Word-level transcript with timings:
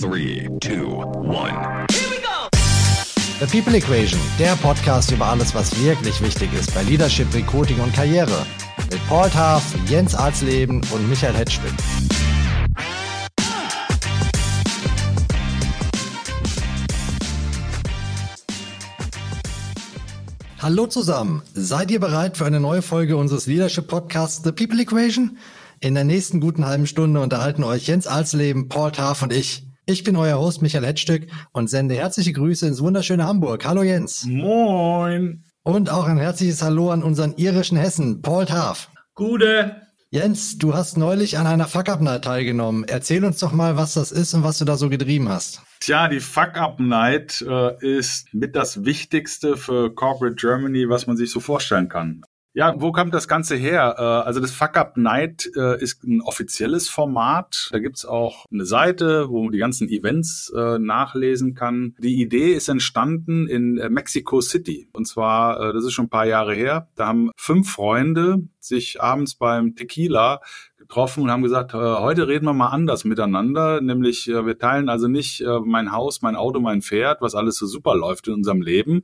Three, 0.00 0.48
two, 0.60 0.88
one. 0.88 1.86
The 3.38 3.46
People 3.46 3.76
Equation, 3.76 4.18
der 4.40 4.56
Podcast 4.56 5.12
über 5.12 5.26
alles, 5.26 5.54
was 5.54 5.70
wirklich 5.84 6.20
wichtig 6.20 6.52
ist 6.52 6.74
bei 6.74 6.82
Leadership, 6.82 7.32
Recruiting 7.32 7.78
und 7.78 7.94
Karriere. 7.94 8.44
Mit 8.90 9.00
Paul 9.06 9.30
Taff, 9.30 9.62
Jens 9.88 10.16
Arzleben 10.16 10.80
und 10.92 11.08
Michael 11.08 11.34
Hetschwin. 11.34 11.72
Hallo 20.60 20.88
zusammen. 20.88 21.42
Seid 21.54 21.92
ihr 21.92 22.00
bereit 22.00 22.36
für 22.36 22.46
eine 22.46 22.58
neue 22.58 22.82
Folge 22.82 23.16
unseres 23.16 23.46
Leadership 23.46 23.86
Podcasts 23.86 24.42
The 24.42 24.50
People 24.50 24.82
Equation? 24.82 25.38
In 25.78 25.94
der 25.94 26.04
nächsten 26.04 26.40
guten 26.40 26.66
halben 26.66 26.88
Stunde 26.88 27.20
unterhalten 27.20 27.62
euch 27.62 27.86
Jens 27.86 28.08
Alsleben, 28.08 28.68
Paul 28.68 28.90
Taff 28.90 29.22
und 29.22 29.32
ich. 29.32 29.64
Ich 29.86 30.02
bin 30.02 30.16
euer 30.16 30.38
Host 30.38 30.62
Michael 30.62 30.86
Hetzstück 30.86 31.26
und 31.52 31.68
sende 31.68 31.94
herzliche 31.94 32.32
Grüße 32.32 32.66
ins 32.66 32.80
wunderschöne 32.80 33.26
Hamburg. 33.26 33.66
Hallo 33.66 33.82
Jens. 33.82 34.24
Moin. 34.24 35.44
Und 35.62 35.90
auch 35.90 36.06
ein 36.06 36.16
herzliches 36.16 36.62
Hallo 36.62 36.90
an 36.90 37.02
unseren 37.02 37.34
irischen 37.36 37.76
Hessen, 37.76 38.22
Paul 38.22 38.46
Taff. 38.46 38.88
Gute. 39.14 39.76
Jens, 40.08 40.56
du 40.56 40.72
hast 40.72 40.96
neulich 40.96 41.36
an 41.36 41.46
einer 41.46 41.66
Fuck-Up-Night 41.66 42.24
teilgenommen. 42.24 42.84
Erzähl 42.84 43.26
uns 43.26 43.40
doch 43.40 43.52
mal, 43.52 43.76
was 43.76 43.92
das 43.92 44.10
ist 44.10 44.32
und 44.32 44.42
was 44.42 44.56
du 44.56 44.64
da 44.64 44.76
so 44.76 44.88
getrieben 44.88 45.28
hast. 45.28 45.60
Tja, 45.80 46.08
die 46.08 46.20
Fuck-Up-Night 46.20 47.44
äh, 47.46 47.98
ist 47.98 48.32
mit 48.32 48.56
das 48.56 48.86
Wichtigste 48.86 49.58
für 49.58 49.94
Corporate 49.94 50.36
Germany, 50.36 50.88
was 50.88 51.06
man 51.06 51.18
sich 51.18 51.30
so 51.30 51.40
vorstellen 51.40 51.90
kann. 51.90 52.22
Ja, 52.56 52.72
wo 52.80 52.92
kommt 52.92 53.12
das 53.12 53.26
Ganze 53.26 53.56
her? 53.56 53.96
Äh, 53.98 54.02
also 54.02 54.38
das 54.38 54.52
Fuck 54.52 54.76
Up 54.76 54.96
Night 54.96 55.50
äh, 55.56 55.82
ist 55.82 56.04
ein 56.04 56.20
offizielles 56.20 56.88
Format. 56.88 57.68
Da 57.72 57.80
gibt's 57.80 58.06
auch 58.06 58.46
eine 58.52 58.64
Seite, 58.64 59.28
wo 59.28 59.42
man 59.42 59.50
die 59.50 59.58
ganzen 59.58 59.88
Events 59.88 60.52
äh, 60.56 60.78
nachlesen 60.78 61.56
kann. 61.56 61.96
Die 61.98 62.22
Idee 62.22 62.52
ist 62.52 62.68
entstanden 62.68 63.48
in 63.48 63.74
Mexico 63.92 64.40
City. 64.40 64.88
Und 64.92 65.08
zwar, 65.08 65.72
das 65.72 65.84
ist 65.84 65.92
schon 65.92 66.06
ein 66.06 66.10
paar 66.10 66.26
Jahre 66.26 66.54
her. 66.54 66.88
Da 66.94 67.08
haben 67.08 67.32
fünf 67.36 67.72
Freunde 67.72 68.44
sich 68.64 69.00
abends 69.00 69.34
beim 69.34 69.74
Tequila 69.74 70.40
getroffen 70.76 71.22
und 71.22 71.30
haben 71.30 71.42
gesagt, 71.42 71.74
äh, 71.74 71.76
heute 71.76 72.28
reden 72.28 72.46
wir 72.46 72.52
mal 72.52 72.68
anders 72.68 73.04
miteinander, 73.04 73.80
nämlich 73.80 74.28
äh, 74.28 74.46
wir 74.46 74.58
teilen 74.58 74.88
also 74.88 75.08
nicht 75.08 75.40
äh, 75.40 75.60
mein 75.60 75.92
Haus, 75.92 76.22
mein 76.22 76.36
Auto, 76.36 76.60
mein 76.60 76.82
Pferd, 76.82 77.20
was 77.20 77.34
alles 77.34 77.56
so 77.56 77.66
super 77.66 77.94
läuft 77.94 78.28
in 78.28 78.34
unserem 78.34 78.62
Leben, 78.62 79.02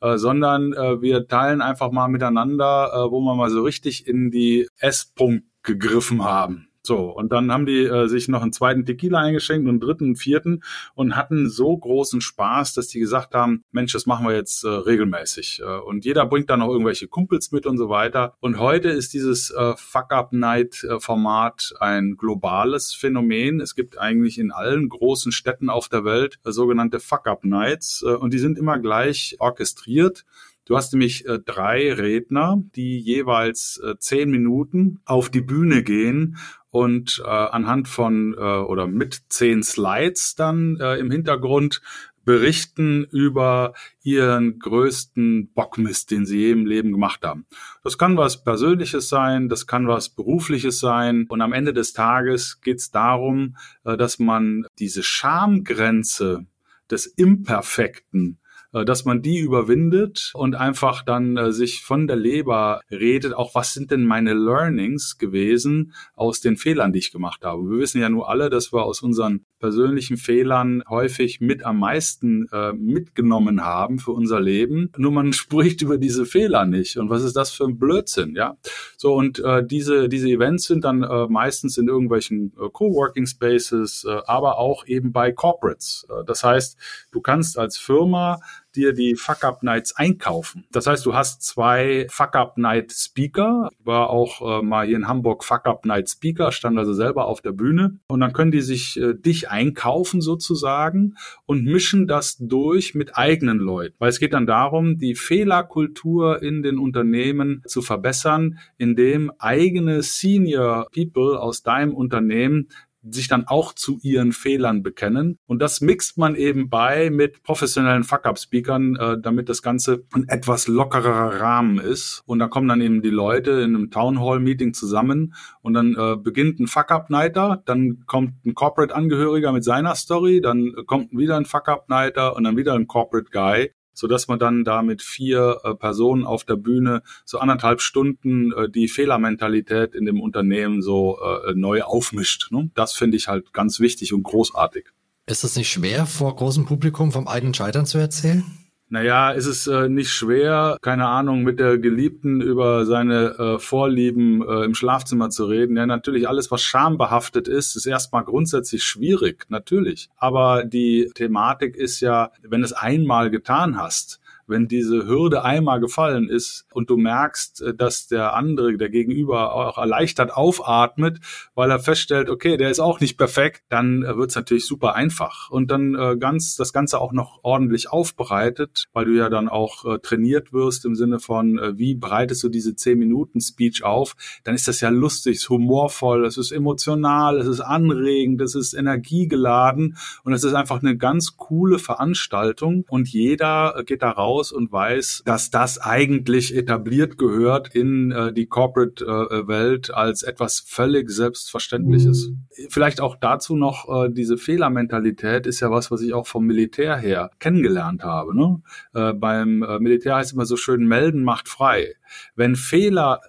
sondern 0.00 0.72
wir 0.72 1.28
teilen 1.28 1.62
einfach 1.62 1.92
mal 1.92 2.08
miteinander, 2.08 3.08
wo 3.10 3.20
wir 3.20 3.36
mal 3.36 3.50
so 3.50 3.62
richtig 3.62 4.08
in 4.08 4.32
die 4.32 4.66
S-Punkt 4.78 5.44
gegriffen 5.62 6.24
haben. 6.24 6.71
So, 6.84 7.10
und 7.10 7.30
dann 7.30 7.52
haben 7.52 7.64
die 7.64 7.84
äh, 7.84 8.08
sich 8.08 8.26
noch 8.26 8.42
einen 8.42 8.52
zweiten 8.52 8.84
Tequila 8.84 9.20
eingeschenkt 9.20 9.64
und 9.64 9.70
einen 9.70 9.80
dritten, 9.80 10.04
einen 10.04 10.16
vierten 10.16 10.64
und 10.94 11.14
hatten 11.14 11.48
so 11.48 11.76
großen 11.76 12.20
Spaß, 12.20 12.74
dass 12.74 12.88
die 12.88 12.98
gesagt 12.98 13.34
haben, 13.34 13.62
Mensch, 13.70 13.92
das 13.92 14.06
machen 14.06 14.26
wir 14.26 14.34
jetzt 14.34 14.64
äh, 14.64 14.68
regelmäßig. 14.68 15.60
Äh, 15.64 15.78
und 15.78 16.04
jeder 16.04 16.26
bringt 16.26 16.50
dann 16.50 16.58
noch 16.58 16.70
irgendwelche 16.70 17.06
Kumpels 17.06 17.52
mit 17.52 17.66
und 17.66 17.78
so 17.78 17.88
weiter. 17.88 18.34
Und 18.40 18.58
heute 18.58 18.88
ist 18.88 19.12
dieses 19.14 19.50
äh, 19.50 19.74
Fuck-Up-Night-Format 19.76 21.74
ein 21.78 22.16
globales 22.16 22.92
Phänomen. 22.94 23.60
Es 23.60 23.76
gibt 23.76 23.98
eigentlich 23.98 24.38
in 24.38 24.50
allen 24.50 24.88
großen 24.88 25.30
Städten 25.30 25.70
auf 25.70 25.88
der 25.88 26.04
Welt 26.04 26.40
äh, 26.44 26.50
sogenannte 26.50 26.98
Fuck-Up-Nights 26.98 28.02
äh, 28.04 28.14
und 28.14 28.34
die 28.34 28.38
sind 28.38 28.58
immer 28.58 28.80
gleich 28.80 29.36
orchestriert. 29.38 30.24
Du 30.64 30.76
hast 30.76 30.92
nämlich 30.92 31.26
äh, 31.26 31.38
drei 31.38 31.92
Redner, 31.92 32.62
die 32.76 32.98
jeweils 32.98 33.80
äh, 33.84 33.96
zehn 33.98 34.30
Minuten 34.30 35.00
auf 35.04 35.28
die 35.28 35.40
Bühne 35.40 35.82
gehen 35.82 36.36
und 36.70 37.22
äh, 37.24 37.28
anhand 37.28 37.88
von 37.88 38.34
äh, 38.34 38.40
oder 38.40 38.86
mit 38.86 39.22
zehn 39.28 39.62
Slides 39.62 40.34
dann 40.36 40.78
äh, 40.80 40.96
im 40.96 41.10
Hintergrund 41.10 41.82
berichten 42.24 43.04
über 43.10 43.74
ihren 44.02 44.58
größten 44.58 45.52
Bockmist, 45.52 46.10
den 46.10 46.24
sie 46.24 46.38
je 46.38 46.52
im 46.52 46.66
Leben 46.66 46.92
gemacht 46.92 47.24
haben. 47.24 47.46
Das 47.82 47.98
kann 47.98 48.16
was 48.16 48.44
Persönliches 48.44 49.08
sein, 49.08 49.48
das 49.48 49.66
kann 49.66 49.88
was 49.88 50.08
Berufliches 50.10 50.78
sein. 50.78 51.26
Und 51.28 51.40
am 51.40 51.52
Ende 51.52 51.72
des 51.72 51.92
Tages 51.92 52.60
geht 52.60 52.78
es 52.78 52.90
darum, 52.90 53.56
äh, 53.84 53.96
dass 53.96 54.18
man 54.18 54.66
diese 54.78 55.02
Schamgrenze 55.02 56.46
des 56.90 57.06
Imperfekten 57.06 58.38
dass 58.72 59.04
man 59.04 59.22
die 59.22 59.38
überwindet 59.38 60.32
und 60.34 60.54
einfach 60.54 61.02
dann 61.04 61.36
äh, 61.36 61.52
sich 61.52 61.82
von 61.82 62.06
der 62.06 62.16
Leber 62.16 62.80
redet, 62.90 63.34
auch 63.34 63.54
was 63.54 63.74
sind 63.74 63.90
denn 63.90 64.04
meine 64.04 64.34
Learnings 64.34 65.18
gewesen 65.18 65.92
aus 66.14 66.40
den 66.40 66.56
Fehlern, 66.56 66.92
die 66.92 67.00
ich 67.00 67.12
gemacht 67.12 67.44
habe. 67.44 67.62
Wir 67.70 67.78
wissen 67.78 68.00
ja 68.00 68.08
nur 68.08 68.28
alle, 68.28 68.50
dass 68.50 68.72
wir 68.72 68.84
aus 68.84 69.02
unseren 69.02 69.44
persönlichen 69.62 70.16
Fehlern 70.16 70.82
häufig 70.88 71.40
mit 71.40 71.64
am 71.64 71.78
meisten 71.78 72.48
äh, 72.52 72.72
mitgenommen 72.72 73.64
haben 73.64 74.00
für 74.00 74.10
unser 74.10 74.40
Leben. 74.40 74.90
Nur 74.96 75.12
man 75.12 75.32
spricht 75.32 75.82
über 75.82 75.98
diese 75.98 76.26
Fehler 76.26 76.66
nicht. 76.66 76.96
Und 76.96 77.10
was 77.10 77.22
ist 77.22 77.36
das 77.36 77.52
für 77.52 77.64
ein 77.64 77.78
Blödsinn, 77.78 78.34
ja? 78.34 78.56
So, 78.96 79.14
und 79.14 79.38
äh, 79.38 79.64
diese, 79.64 80.08
diese 80.08 80.28
Events 80.28 80.64
sind 80.64 80.84
dann 80.84 81.02
äh, 81.04 81.26
meistens 81.28 81.78
in 81.78 81.88
irgendwelchen 81.88 82.52
äh, 82.60 82.68
Coworking 82.72 83.26
Spaces, 83.26 84.04
äh, 84.04 84.20
aber 84.26 84.58
auch 84.58 84.86
eben 84.86 85.12
bei 85.12 85.30
Corporates. 85.30 86.06
Äh, 86.10 86.24
das 86.26 86.42
heißt, 86.42 86.76
du 87.12 87.20
kannst 87.20 87.56
als 87.56 87.78
Firma 87.78 88.40
dir 88.76 88.92
die 88.92 89.14
Fuck-Up-Nights 89.14 89.96
einkaufen. 89.96 90.64
Das 90.72 90.86
heißt, 90.86 91.04
du 91.06 91.14
hast 91.14 91.42
zwei 91.42 92.06
Fuck-Up-Night-Speaker, 92.10 93.70
war 93.84 94.10
auch 94.10 94.60
äh, 94.60 94.62
mal 94.62 94.86
hier 94.86 94.96
in 94.96 95.08
Hamburg 95.08 95.44
Fuck-Up-Night-Speaker, 95.44 96.52
stand 96.52 96.78
also 96.78 96.92
selber 96.92 97.26
auf 97.26 97.40
der 97.40 97.52
Bühne 97.52 97.98
und 98.06 98.20
dann 98.20 98.32
können 98.32 98.50
die 98.50 98.60
sich 98.60 98.98
äh, 98.98 99.14
dich 99.14 99.50
einkaufen 99.50 100.20
sozusagen 100.20 101.14
und 101.46 101.64
mischen 101.64 102.06
das 102.06 102.36
durch 102.38 102.94
mit 102.94 103.16
eigenen 103.16 103.58
Leuten. 103.58 103.94
Weil 103.98 104.10
es 104.10 104.20
geht 104.20 104.32
dann 104.32 104.46
darum, 104.46 104.98
die 104.98 105.14
Fehlerkultur 105.14 106.42
in 106.42 106.62
den 106.62 106.78
Unternehmen 106.78 107.62
zu 107.66 107.82
verbessern, 107.82 108.58
indem 108.78 109.30
eigene 109.38 110.02
Senior 110.02 110.88
People 110.94 111.40
aus 111.40 111.62
deinem 111.62 111.94
Unternehmen 111.94 112.68
sich 113.08 113.28
dann 113.28 113.46
auch 113.46 113.72
zu 113.72 113.98
ihren 114.02 114.32
Fehlern 114.32 114.82
bekennen. 114.82 115.38
Und 115.46 115.60
das 115.60 115.80
mixt 115.80 116.18
man 116.18 116.34
eben 116.34 116.70
bei 116.70 117.10
mit 117.10 117.42
professionellen 117.42 118.04
Fuck-Up-Speakern, 118.04 118.96
äh, 118.96 119.16
damit 119.20 119.48
das 119.48 119.62
Ganze 119.62 120.04
ein 120.12 120.28
etwas 120.28 120.68
lockerer 120.68 121.40
Rahmen 121.40 121.78
ist. 121.78 122.22
Und 122.26 122.38
da 122.38 122.48
kommen 122.48 122.68
dann 122.68 122.80
eben 122.80 123.02
die 123.02 123.10
Leute 123.10 123.52
in 123.52 123.74
einem 123.74 123.90
Town 123.90 124.20
Hall-Meeting 124.20 124.74
zusammen 124.74 125.34
und 125.60 125.74
dann 125.74 125.94
äh, 125.96 126.16
beginnt 126.16 126.60
ein 126.60 126.66
Fuck-Up-Nighter, 126.66 127.62
dann 127.64 128.04
kommt 128.06 128.44
ein 128.46 128.54
Corporate-Angehöriger 128.54 129.52
mit 129.52 129.64
seiner 129.64 129.94
Story, 129.94 130.40
dann 130.40 130.72
kommt 130.86 131.16
wieder 131.16 131.36
ein 131.36 131.44
Fuck-Up-Nighter 131.44 132.36
und 132.36 132.44
dann 132.44 132.56
wieder 132.56 132.74
ein 132.74 132.86
Corporate 132.86 133.30
Guy 133.30 133.70
so 133.92 134.06
dass 134.06 134.28
man 134.28 134.38
dann 134.38 134.64
da 134.64 134.82
mit 134.82 135.02
vier 135.02 135.60
äh, 135.64 135.74
Personen 135.74 136.24
auf 136.24 136.44
der 136.44 136.56
Bühne 136.56 137.02
so 137.24 137.38
anderthalb 137.38 137.80
Stunden 137.80 138.52
äh, 138.52 138.70
die 138.70 138.88
Fehlermentalität 138.88 139.94
in 139.94 140.04
dem 140.04 140.20
Unternehmen 140.20 140.82
so 140.82 141.18
äh, 141.20 141.54
neu 141.54 141.82
aufmischt. 141.82 142.50
Ne? 142.50 142.70
Das 142.74 142.92
finde 142.92 143.16
ich 143.16 143.28
halt 143.28 143.52
ganz 143.52 143.80
wichtig 143.80 144.12
und 144.12 144.22
großartig. 144.22 144.86
Ist 145.26 145.44
es 145.44 145.56
nicht 145.56 145.70
schwer, 145.70 146.06
vor 146.06 146.34
großem 146.34 146.64
Publikum 146.64 147.12
vom 147.12 147.28
eigenen 147.28 147.54
Scheitern 147.54 147.86
zu 147.86 147.98
erzählen? 147.98 148.44
Naja, 148.92 149.30
ist 149.30 149.46
es 149.46 149.66
äh, 149.68 149.88
nicht 149.88 150.10
schwer, 150.10 150.76
keine 150.82 151.06
Ahnung, 151.06 151.44
mit 151.44 151.58
der 151.58 151.78
Geliebten 151.78 152.42
über 152.42 152.84
seine 152.84 153.38
äh, 153.38 153.58
Vorlieben 153.58 154.46
äh, 154.46 154.64
im 154.66 154.74
Schlafzimmer 154.74 155.30
zu 155.30 155.46
reden. 155.46 155.78
Ja, 155.78 155.86
natürlich 155.86 156.28
alles, 156.28 156.50
was 156.50 156.60
schambehaftet 156.60 157.48
ist, 157.48 157.74
ist 157.74 157.86
erstmal 157.86 158.22
grundsätzlich 158.22 158.84
schwierig, 158.84 159.46
natürlich. 159.48 160.10
Aber 160.18 160.64
die 160.64 161.10
Thematik 161.14 161.74
ist 161.74 162.00
ja, 162.00 162.32
wenn 162.42 162.60
du 162.60 162.66
es 162.66 162.74
einmal 162.74 163.30
getan 163.30 163.78
hast, 163.78 164.20
wenn 164.46 164.68
diese 164.68 165.06
Hürde 165.06 165.44
einmal 165.44 165.80
gefallen 165.80 166.28
ist 166.28 166.66
und 166.72 166.90
du 166.90 166.96
merkst, 166.96 167.62
äh, 167.62 167.74
dass 167.74 168.08
der 168.08 168.34
andere, 168.34 168.76
der 168.76 168.88
Gegenüber 168.88 169.54
auch 169.54 169.78
erleichtert 169.78 170.32
aufatmet, 170.32 171.20
weil 171.54 171.70
er 171.70 171.78
feststellt, 171.78 172.28
okay, 172.28 172.56
der 172.56 172.70
ist 172.70 172.80
auch 172.80 173.00
nicht 173.00 173.16
perfekt, 173.16 173.62
dann 173.68 174.02
äh, 174.02 174.16
wird 174.16 174.30
es 174.30 174.36
natürlich 174.36 174.66
super 174.66 174.94
einfach. 174.94 175.50
Und 175.50 175.70
dann 175.70 175.94
äh, 175.94 176.16
ganz 176.16 176.56
das 176.56 176.72
Ganze 176.72 177.00
auch 177.00 177.12
noch 177.12 177.40
ordentlich 177.42 177.90
aufbereitet, 177.90 178.84
weil 178.92 179.04
du 179.04 179.12
ja 179.12 179.28
dann 179.28 179.48
auch 179.48 179.84
äh, 179.84 179.98
trainiert 179.98 180.52
wirst 180.52 180.84
im 180.84 180.94
Sinne 180.94 181.18
von, 181.18 181.58
äh, 181.58 181.78
wie 181.78 181.94
bereitest 181.94 182.42
du 182.42 182.48
diese 182.48 182.74
10 182.74 182.98
Minuten 182.98 183.40
Speech 183.40 183.84
auf, 183.84 184.14
dann 184.44 184.54
ist 184.54 184.68
das 184.68 184.80
ja 184.80 184.88
lustig, 184.88 185.36
ist 185.36 185.48
humorvoll, 185.48 186.24
es 186.24 186.36
ist 186.36 186.52
emotional, 186.52 187.38
es 187.38 187.46
ist 187.46 187.60
anregend, 187.60 188.40
es 188.40 188.54
ist 188.54 188.74
energiegeladen 188.74 189.96
und 190.24 190.32
es 190.32 190.44
ist 190.44 190.54
einfach 190.54 190.82
eine 190.82 190.96
ganz 190.96 191.36
coole 191.36 191.78
Veranstaltung 191.78 192.84
und 192.88 193.08
jeder 193.08 193.76
äh, 193.78 193.84
geht 193.84 194.02
da 194.02 194.10
raus 194.10 194.31
raus 194.32 194.52
und 194.52 194.72
weiß, 194.72 195.22
dass 195.24 195.50
das 195.50 195.78
eigentlich 195.78 196.56
etabliert 196.56 197.18
gehört 197.18 197.74
in 197.74 198.10
äh, 198.10 198.32
die 198.32 198.46
Corporate-Welt 198.46 199.90
äh, 199.90 199.92
als 199.92 200.22
etwas 200.22 200.60
völlig 200.60 201.10
Selbstverständliches. 201.10 202.30
Vielleicht 202.68 203.00
auch 203.00 203.16
dazu 203.16 203.56
noch, 203.56 203.88
äh, 203.88 204.10
diese 204.10 204.38
Fehlermentalität 204.38 205.46
ist 205.46 205.60
ja 205.60 205.70
was, 205.70 205.90
was 205.90 206.02
ich 206.02 206.14
auch 206.14 206.26
vom 206.26 206.46
Militär 206.46 206.96
her 206.96 207.30
kennengelernt 207.38 208.02
habe. 208.04 208.36
Ne? 208.36 208.62
Äh, 208.94 209.12
beim 209.12 209.62
äh, 209.62 209.78
Militär 209.78 210.16
heißt 210.16 210.32
immer 210.32 210.46
so 210.46 210.56
schön, 210.56 210.86
melden 210.86 211.22
macht 211.24 211.48
frei. 211.48 211.94
Wenn 212.34 212.56
Fehler 212.56 213.20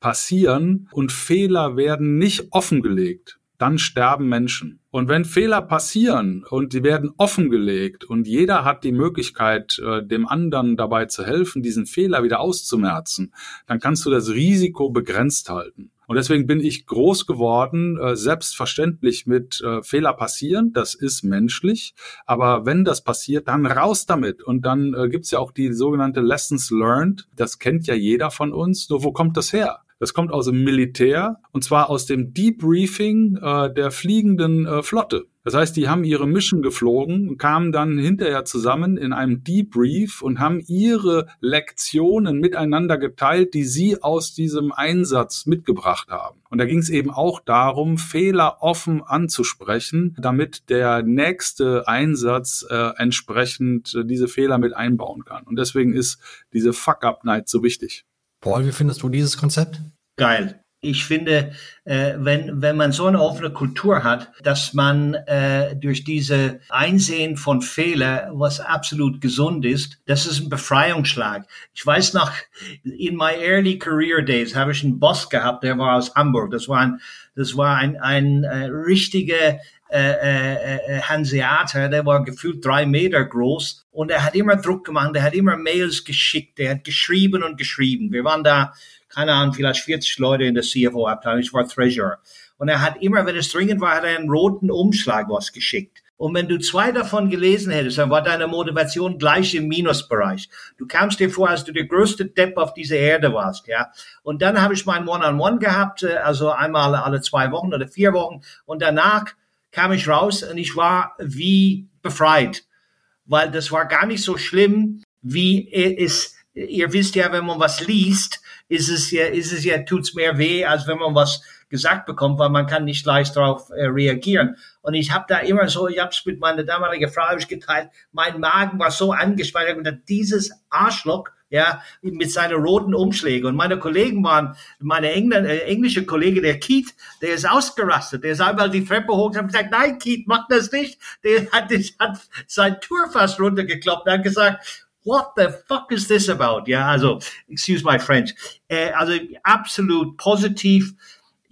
passieren 0.00 0.88
und 0.92 1.12
Fehler 1.12 1.76
werden 1.76 2.18
nicht 2.18 2.48
offengelegt, 2.50 3.38
dann 3.58 3.78
sterben 3.78 4.28
Menschen. 4.28 4.81
Und 4.92 5.08
wenn 5.08 5.24
Fehler 5.24 5.62
passieren 5.62 6.44
und 6.44 6.74
die 6.74 6.82
werden 6.82 7.12
offengelegt 7.16 8.04
und 8.04 8.28
jeder 8.28 8.62
hat 8.62 8.84
die 8.84 8.92
Möglichkeit, 8.92 9.78
äh, 9.78 10.04
dem 10.04 10.28
anderen 10.28 10.76
dabei 10.76 11.06
zu 11.06 11.24
helfen, 11.24 11.62
diesen 11.62 11.86
Fehler 11.86 12.22
wieder 12.24 12.40
auszumerzen, 12.40 13.32
dann 13.66 13.80
kannst 13.80 14.04
du 14.04 14.10
das 14.10 14.28
Risiko 14.28 14.90
begrenzt 14.90 15.48
halten. 15.48 15.90
Und 16.08 16.16
deswegen 16.16 16.46
bin 16.46 16.60
ich 16.60 16.84
groß 16.84 17.26
geworden, 17.26 17.98
äh, 17.98 18.16
selbstverständlich 18.16 19.26
mit 19.26 19.62
äh, 19.62 19.82
Fehler 19.82 20.12
passieren, 20.12 20.74
das 20.74 20.94
ist 20.94 21.22
menschlich, 21.22 21.94
aber 22.26 22.66
wenn 22.66 22.84
das 22.84 23.02
passiert, 23.02 23.48
dann 23.48 23.64
raus 23.64 24.04
damit. 24.04 24.42
Und 24.42 24.66
dann 24.66 24.94
gibt's 25.10 25.30
ja 25.30 25.38
auch 25.38 25.52
die 25.52 25.72
sogenannte 25.72 26.20
Lessons 26.20 26.70
Learned, 26.70 27.26
das 27.34 27.58
kennt 27.58 27.86
ja 27.86 27.94
jeder 27.94 28.30
von 28.30 28.52
uns, 28.52 28.90
nur 28.90 29.02
wo 29.02 29.12
kommt 29.12 29.38
das 29.38 29.54
her? 29.54 29.78
Das 30.02 30.14
kommt 30.14 30.32
aus 30.32 30.46
dem 30.46 30.64
Militär 30.64 31.36
und 31.52 31.62
zwar 31.62 31.88
aus 31.88 32.06
dem 32.06 32.34
Debriefing 32.34 33.36
äh, 33.36 33.72
der 33.72 33.92
fliegenden 33.92 34.66
äh, 34.66 34.82
Flotte. 34.82 35.26
Das 35.44 35.54
heißt, 35.54 35.76
die 35.76 35.88
haben 35.88 36.02
ihre 36.02 36.26
Mission 36.26 36.60
geflogen 36.60 37.28
und 37.28 37.38
kamen 37.38 37.70
dann 37.70 37.98
hinterher 37.98 38.44
zusammen 38.44 38.96
in 38.96 39.12
einem 39.12 39.44
Debrief 39.44 40.20
und 40.20 40.40
haben 40.40 40.58
ihre 40.66 41.28
Lektionen 41.38 42.40
miteinander 42.40 42.98
geteilt, 42.98 43.54
die 43.54 43.62
sie 43.62 44.02
aus 44.02 44.34
diesem 44.34 44.72
Einsatz 44.72 45.46
mitgebracht 45.46 46.08
haben. 46.10 46.40
Und 46.50 46.58
da 46.58 46.64
ging 46.64 46.78
es 46.78 46.90
eben 46.90 47.12
auch 47.12 47.38
darum, 47.38 47.96
Fehler 47.96 48.56
offen 48.60 49.04
anzusprechen, 49.04 50.16
damit 50.18 50.68
der 50.68 51.04
nächste 51.04 51.86
Einsatz 51.86 52.66
äh, 52.68 52.90
entsprechend 52.96 53.94
äh, 53.94 54.04
diese 54.04 54.26
Fehler 54.26 54.58
mit 54.58 54.74
einbauen 54.74 55.24
kann. 55.24 55.44
Und 55.44 55.60
deswegen 55.60 55.92
ist 55.92 56.18
diese 56.52 56.72
Fuck-Up-Night 56.72 57.48
so 57.48 57.62
wichtig. 57.62 58.04
Paul, 58.40 58.66
wie 58.66 58.72
findest 58.72 59.04
du 59.04 59.08
dieses 59.08 59.38
Konzept? 59.38 59.80
Geil. 60.16 60.62
Ich 60.84 61.04
finde, 61.04 61.52
äh, 61.84 62.14
wenn, 62.16 62.60
wenn 62.60 62.76
man 62.76 62.90
so 62.90 63.06
eine 63.06 63.20
offene 63.20 63.50
Kultur 63.50 64.02
hat, 64.02 64.32
dass 64.42 64.72
man 64.74 65.14
äh, 65.14 65.76
durch 65.76 66.02
diese 66.02 66.58
Einsehen 66.70 67.36
von 67.36 67.62
Fehler, 67.62 68.30
was 68.32 68.58
absolut 68.58 69.20
gesund 69.20 69.64
ist, 69.64 70.00
das 70.06 70.26
ist 70.26 70.40
ein 70.40 70.48
Befreiungsschlag. 70.48 71.46
Ich 71.72 71.86
weiß 71.86 72.14
noch, 72.14 72.32
in 72.82 73.16
my 73.16 73.30
early 73.40 73.78
career 73.78 74.22
days 74.22 74.56
habe 74.56 74.72
ich 74.72 74.82
einen 74.82 74.98
Boss 74.98 75.30
gehabt, 75.30 75.62
der 75.62 75.78
war 75.78 75.96
aus 75.96 76.16
Hamburg. 76.16 76.50
Das 76.50 76.68
war 76.68 76.80
ein, 76.80 77.00
das 77.34 77.56
war 77.56 77.76
ein, 77.76 77.96
ein 77.96 78.44
äh, 78.44 78.66
richtiger 78.66 79.58
äh, 79.90 80.12
äh, 80.12 80.76
äh, 80.76 81.00
Hanseater, 81.02 81.88
der 81.88 82.06
war 82.06 82.24
gefühlt 82.24 82.64
drei 82.64 82.86
Meter 82.86 83.24
groß 83.24 83.86
und 83.90 84.10
er 84.10 84.24
hat 84.24 84.34
immer 84.34 84.56
Druck 84.56 84.86
gemacht, 84.86 85.14
er 85.14 85.22
hat 85.22 85.34
immer 85.34 85.56
Mails 85.56 86.04
geschickt, 86.04 86.58
er 86.60 86.70
hat 86.70 86.84
geschrieben 86.84 87.42
und 87.42 87.58
geschrieben. 87.58 88.10
Wir 88.10 88.24
waren 88.24 88.42
da, 88.42 88.72
keine 89.08 89.32
Ahnung, 89.32 89.52
vielleicht 89.52 89.80
40 89.80 90.18
Leute 90.18 90.44
in 90.44 90.54
der 90.54 90.62
CFO-Abteilung, 90.62 91.40
ich 91.40 91.52
war 91.52 91.68
Treasurer. 91.68 92.18
Und 92.56 92.68
er 92.68 92.80
hat 92.80 93.02
immer, 93.02 93.26
wenn 93.26 93.36
es 93.36 93.50
dringend 93.50 93.80
war, 93.80 93.96
hat 93.96 94.04
er 94.04 94.16
einen 94.16 94.30
roten 94.30 94.70
Umschlag 94.70 95.28
was 95.28 95.52
geschickt. 95.52 96.01
Und 96.22 96.34
wenn 96.34 96.46
du 96.46 96.60
zwei 96.60 96.92
davon 96.92 97.30
gelesen 97.30 97.72
hättest, 97.72 97.98
dann 97.98 98.08
war 98.08 98.22
deine 98.22 98.46
Motivation 98.46 99.18
gleich 99.18 99.56
im 99.56 99.66
Minusbereich. 99.66 100.48
Du 100.78 100.86
kamst 100.86 101.18
dir 101.18 101.28
vor, 101.28 101.48
als 101.48 101.64
du 101.64 101.72
der 101.72 101.86
größte 101.86 102.26
Depp 102.26 102.58
auf 102.58 102.74
dieser 102.74 102.94
Erde 102.94 103.34
warst, 103.34 103.66
ja. 103.66 103.90
Und 104.22 104.40
dann 104.40 104.62
habe 104.62 104.72
ich 104.72 104.86
mein 104.86 105.08
One-on-One 105.08 105.32
-on 105.32 105.54
-One 105.54 105.58
gehabt, 105.58 106.04
also 106.04 106.52
einmal 106.52 106.94
alle 106.94 107.22
zwei 107.22 107.50
Wochen 107.50 107.74
oder 107.74 107.88
vier 107.88 108.12
Wochen. 108.12 108.40
Und 108.66 108.82
danach 108.82 109.24
kam 109.72 109.90
ich 109.90 110.06
raus 110.06 110.44
und 110.44 110.58
ich 110.58 110.76
war 110.76 111.16
wie 111.18 111.88
befreit, 112.02 112.66
weil 113.24 113.50
das 113.50 113.72
war 113.72 113.86
gar 113.86 114.06
nicht 114.06 114.22
so 114.22 114.38
schlimm, 114.38 115.02
wie 115.22 115.72
es, 115.72 116.36
ihr 116.54 116.92
wisst 116.92 117.16
ja, 117.16 117.32
wenn 117.32 117.46
man 117.46 117.58
was 117.58 117.84
liest, 117.84 118.40
ist 118.68 118.90
es 118.90 119.10
ja, 119.10 119.26
ist 119.26 119.52
es 119.52 119.64
ja, 119.64 119.82
tut's 119.82 120.14
mehr 120.14 120.38
weh, 120.38 120.64
als 120.64 120.86
wenn 120.86 120.98
man 120.98 121.16
was 121.16 121.42
gesagt 121.72 122.06
bekommt, 122.06 122.38
weil 122.38 122.50
man 122.50 122.66
kann 122.66 122.84
nicht 122.84 123.04
leicht 123.04 123.34
darauf 123.34 123.70
äh, 123.70 123.86
reagieren. 123.86 124.56
Und 124.82 124.94
ich 124.94 125.10
habe 125.10 125.24
da 125.26 125.38
immer 125.38 125.68
so, 125.68 125.88
ich 125.88 125.98
habe 125.98 126.10
es 126.10 126.24
mit 126.24 126.38
meiner 126.38 126.62
damaligen 126.62 127.10
Frau 127.10 127.34
geteilt, 127.48 127.88
mein 128.12 128.38
Magen 128.38 128.78
war 128.78 128.92
so 128.92 129.12
angespannt, 129.12 129.76
und 129.76 130.02
dieses 130.08 130.52
Arschloch 130.70 131.30
ja, 131.48 131.82
mit 132.02 132.30
seinen 132.30 132.62
roten 132.62 132.94
Umschlägen. 132.94 133.46
Und 133.46 133.56
meine 133.56 133.78
Kollegen 133.78 134.22
waren, 134.22 134.54
meine 134.80 135.12
Engl 135.12 135.44
äh, 135.44 135.60
englische 135.64 136.06
Kollege, 136.06 136.40
der 136.40 136.60
Keith, 136.60 136.94
der 137.20 137.34
ist 137.34 137.48
ausgerastet. 137.48 138.24
Der 138.24 138.32
ist 138.32 138.40
einmal 138.40 138.70
die 138.70 138.84
Treppe 138.84 139.12
hoch 139.12 139.30
und 139.30 139.36
hat 139.36 139.46
gesagt, 139.48 139.70
nein, 139.70 139.98
Keith, 139.98 140.26
mach 140.26 140.46
das 140.48 140.72
nicht. 140.72 140.98
Der 141.24 141.50
hat, 141.52 141.70
der 141.70 141.80
hat 141.98 142.18
sein 142.46 142.76
Tour 142.80 143.10
fast 143.10 143.40
runtergekloppt 143.40 144.06
und 144.06 144.12
hat 144.12 144.22
gesagt, 144.22 144.84
What 145.04 145.32
the 145.36 145.48
fuck 145.66 145.90
is 145.90 146.06
this 146.06 146.28
about? 146.28 146.68
Ja, 146.68 146.86
also, 146.86 147.18
excuse 147.48 147.84
my 147.84 147.98
French. 147.98 148.34
Äh, 148.68 148.92
also 148.92 149.18
absolut 149.42 150.16
positiv. 150.16 150.94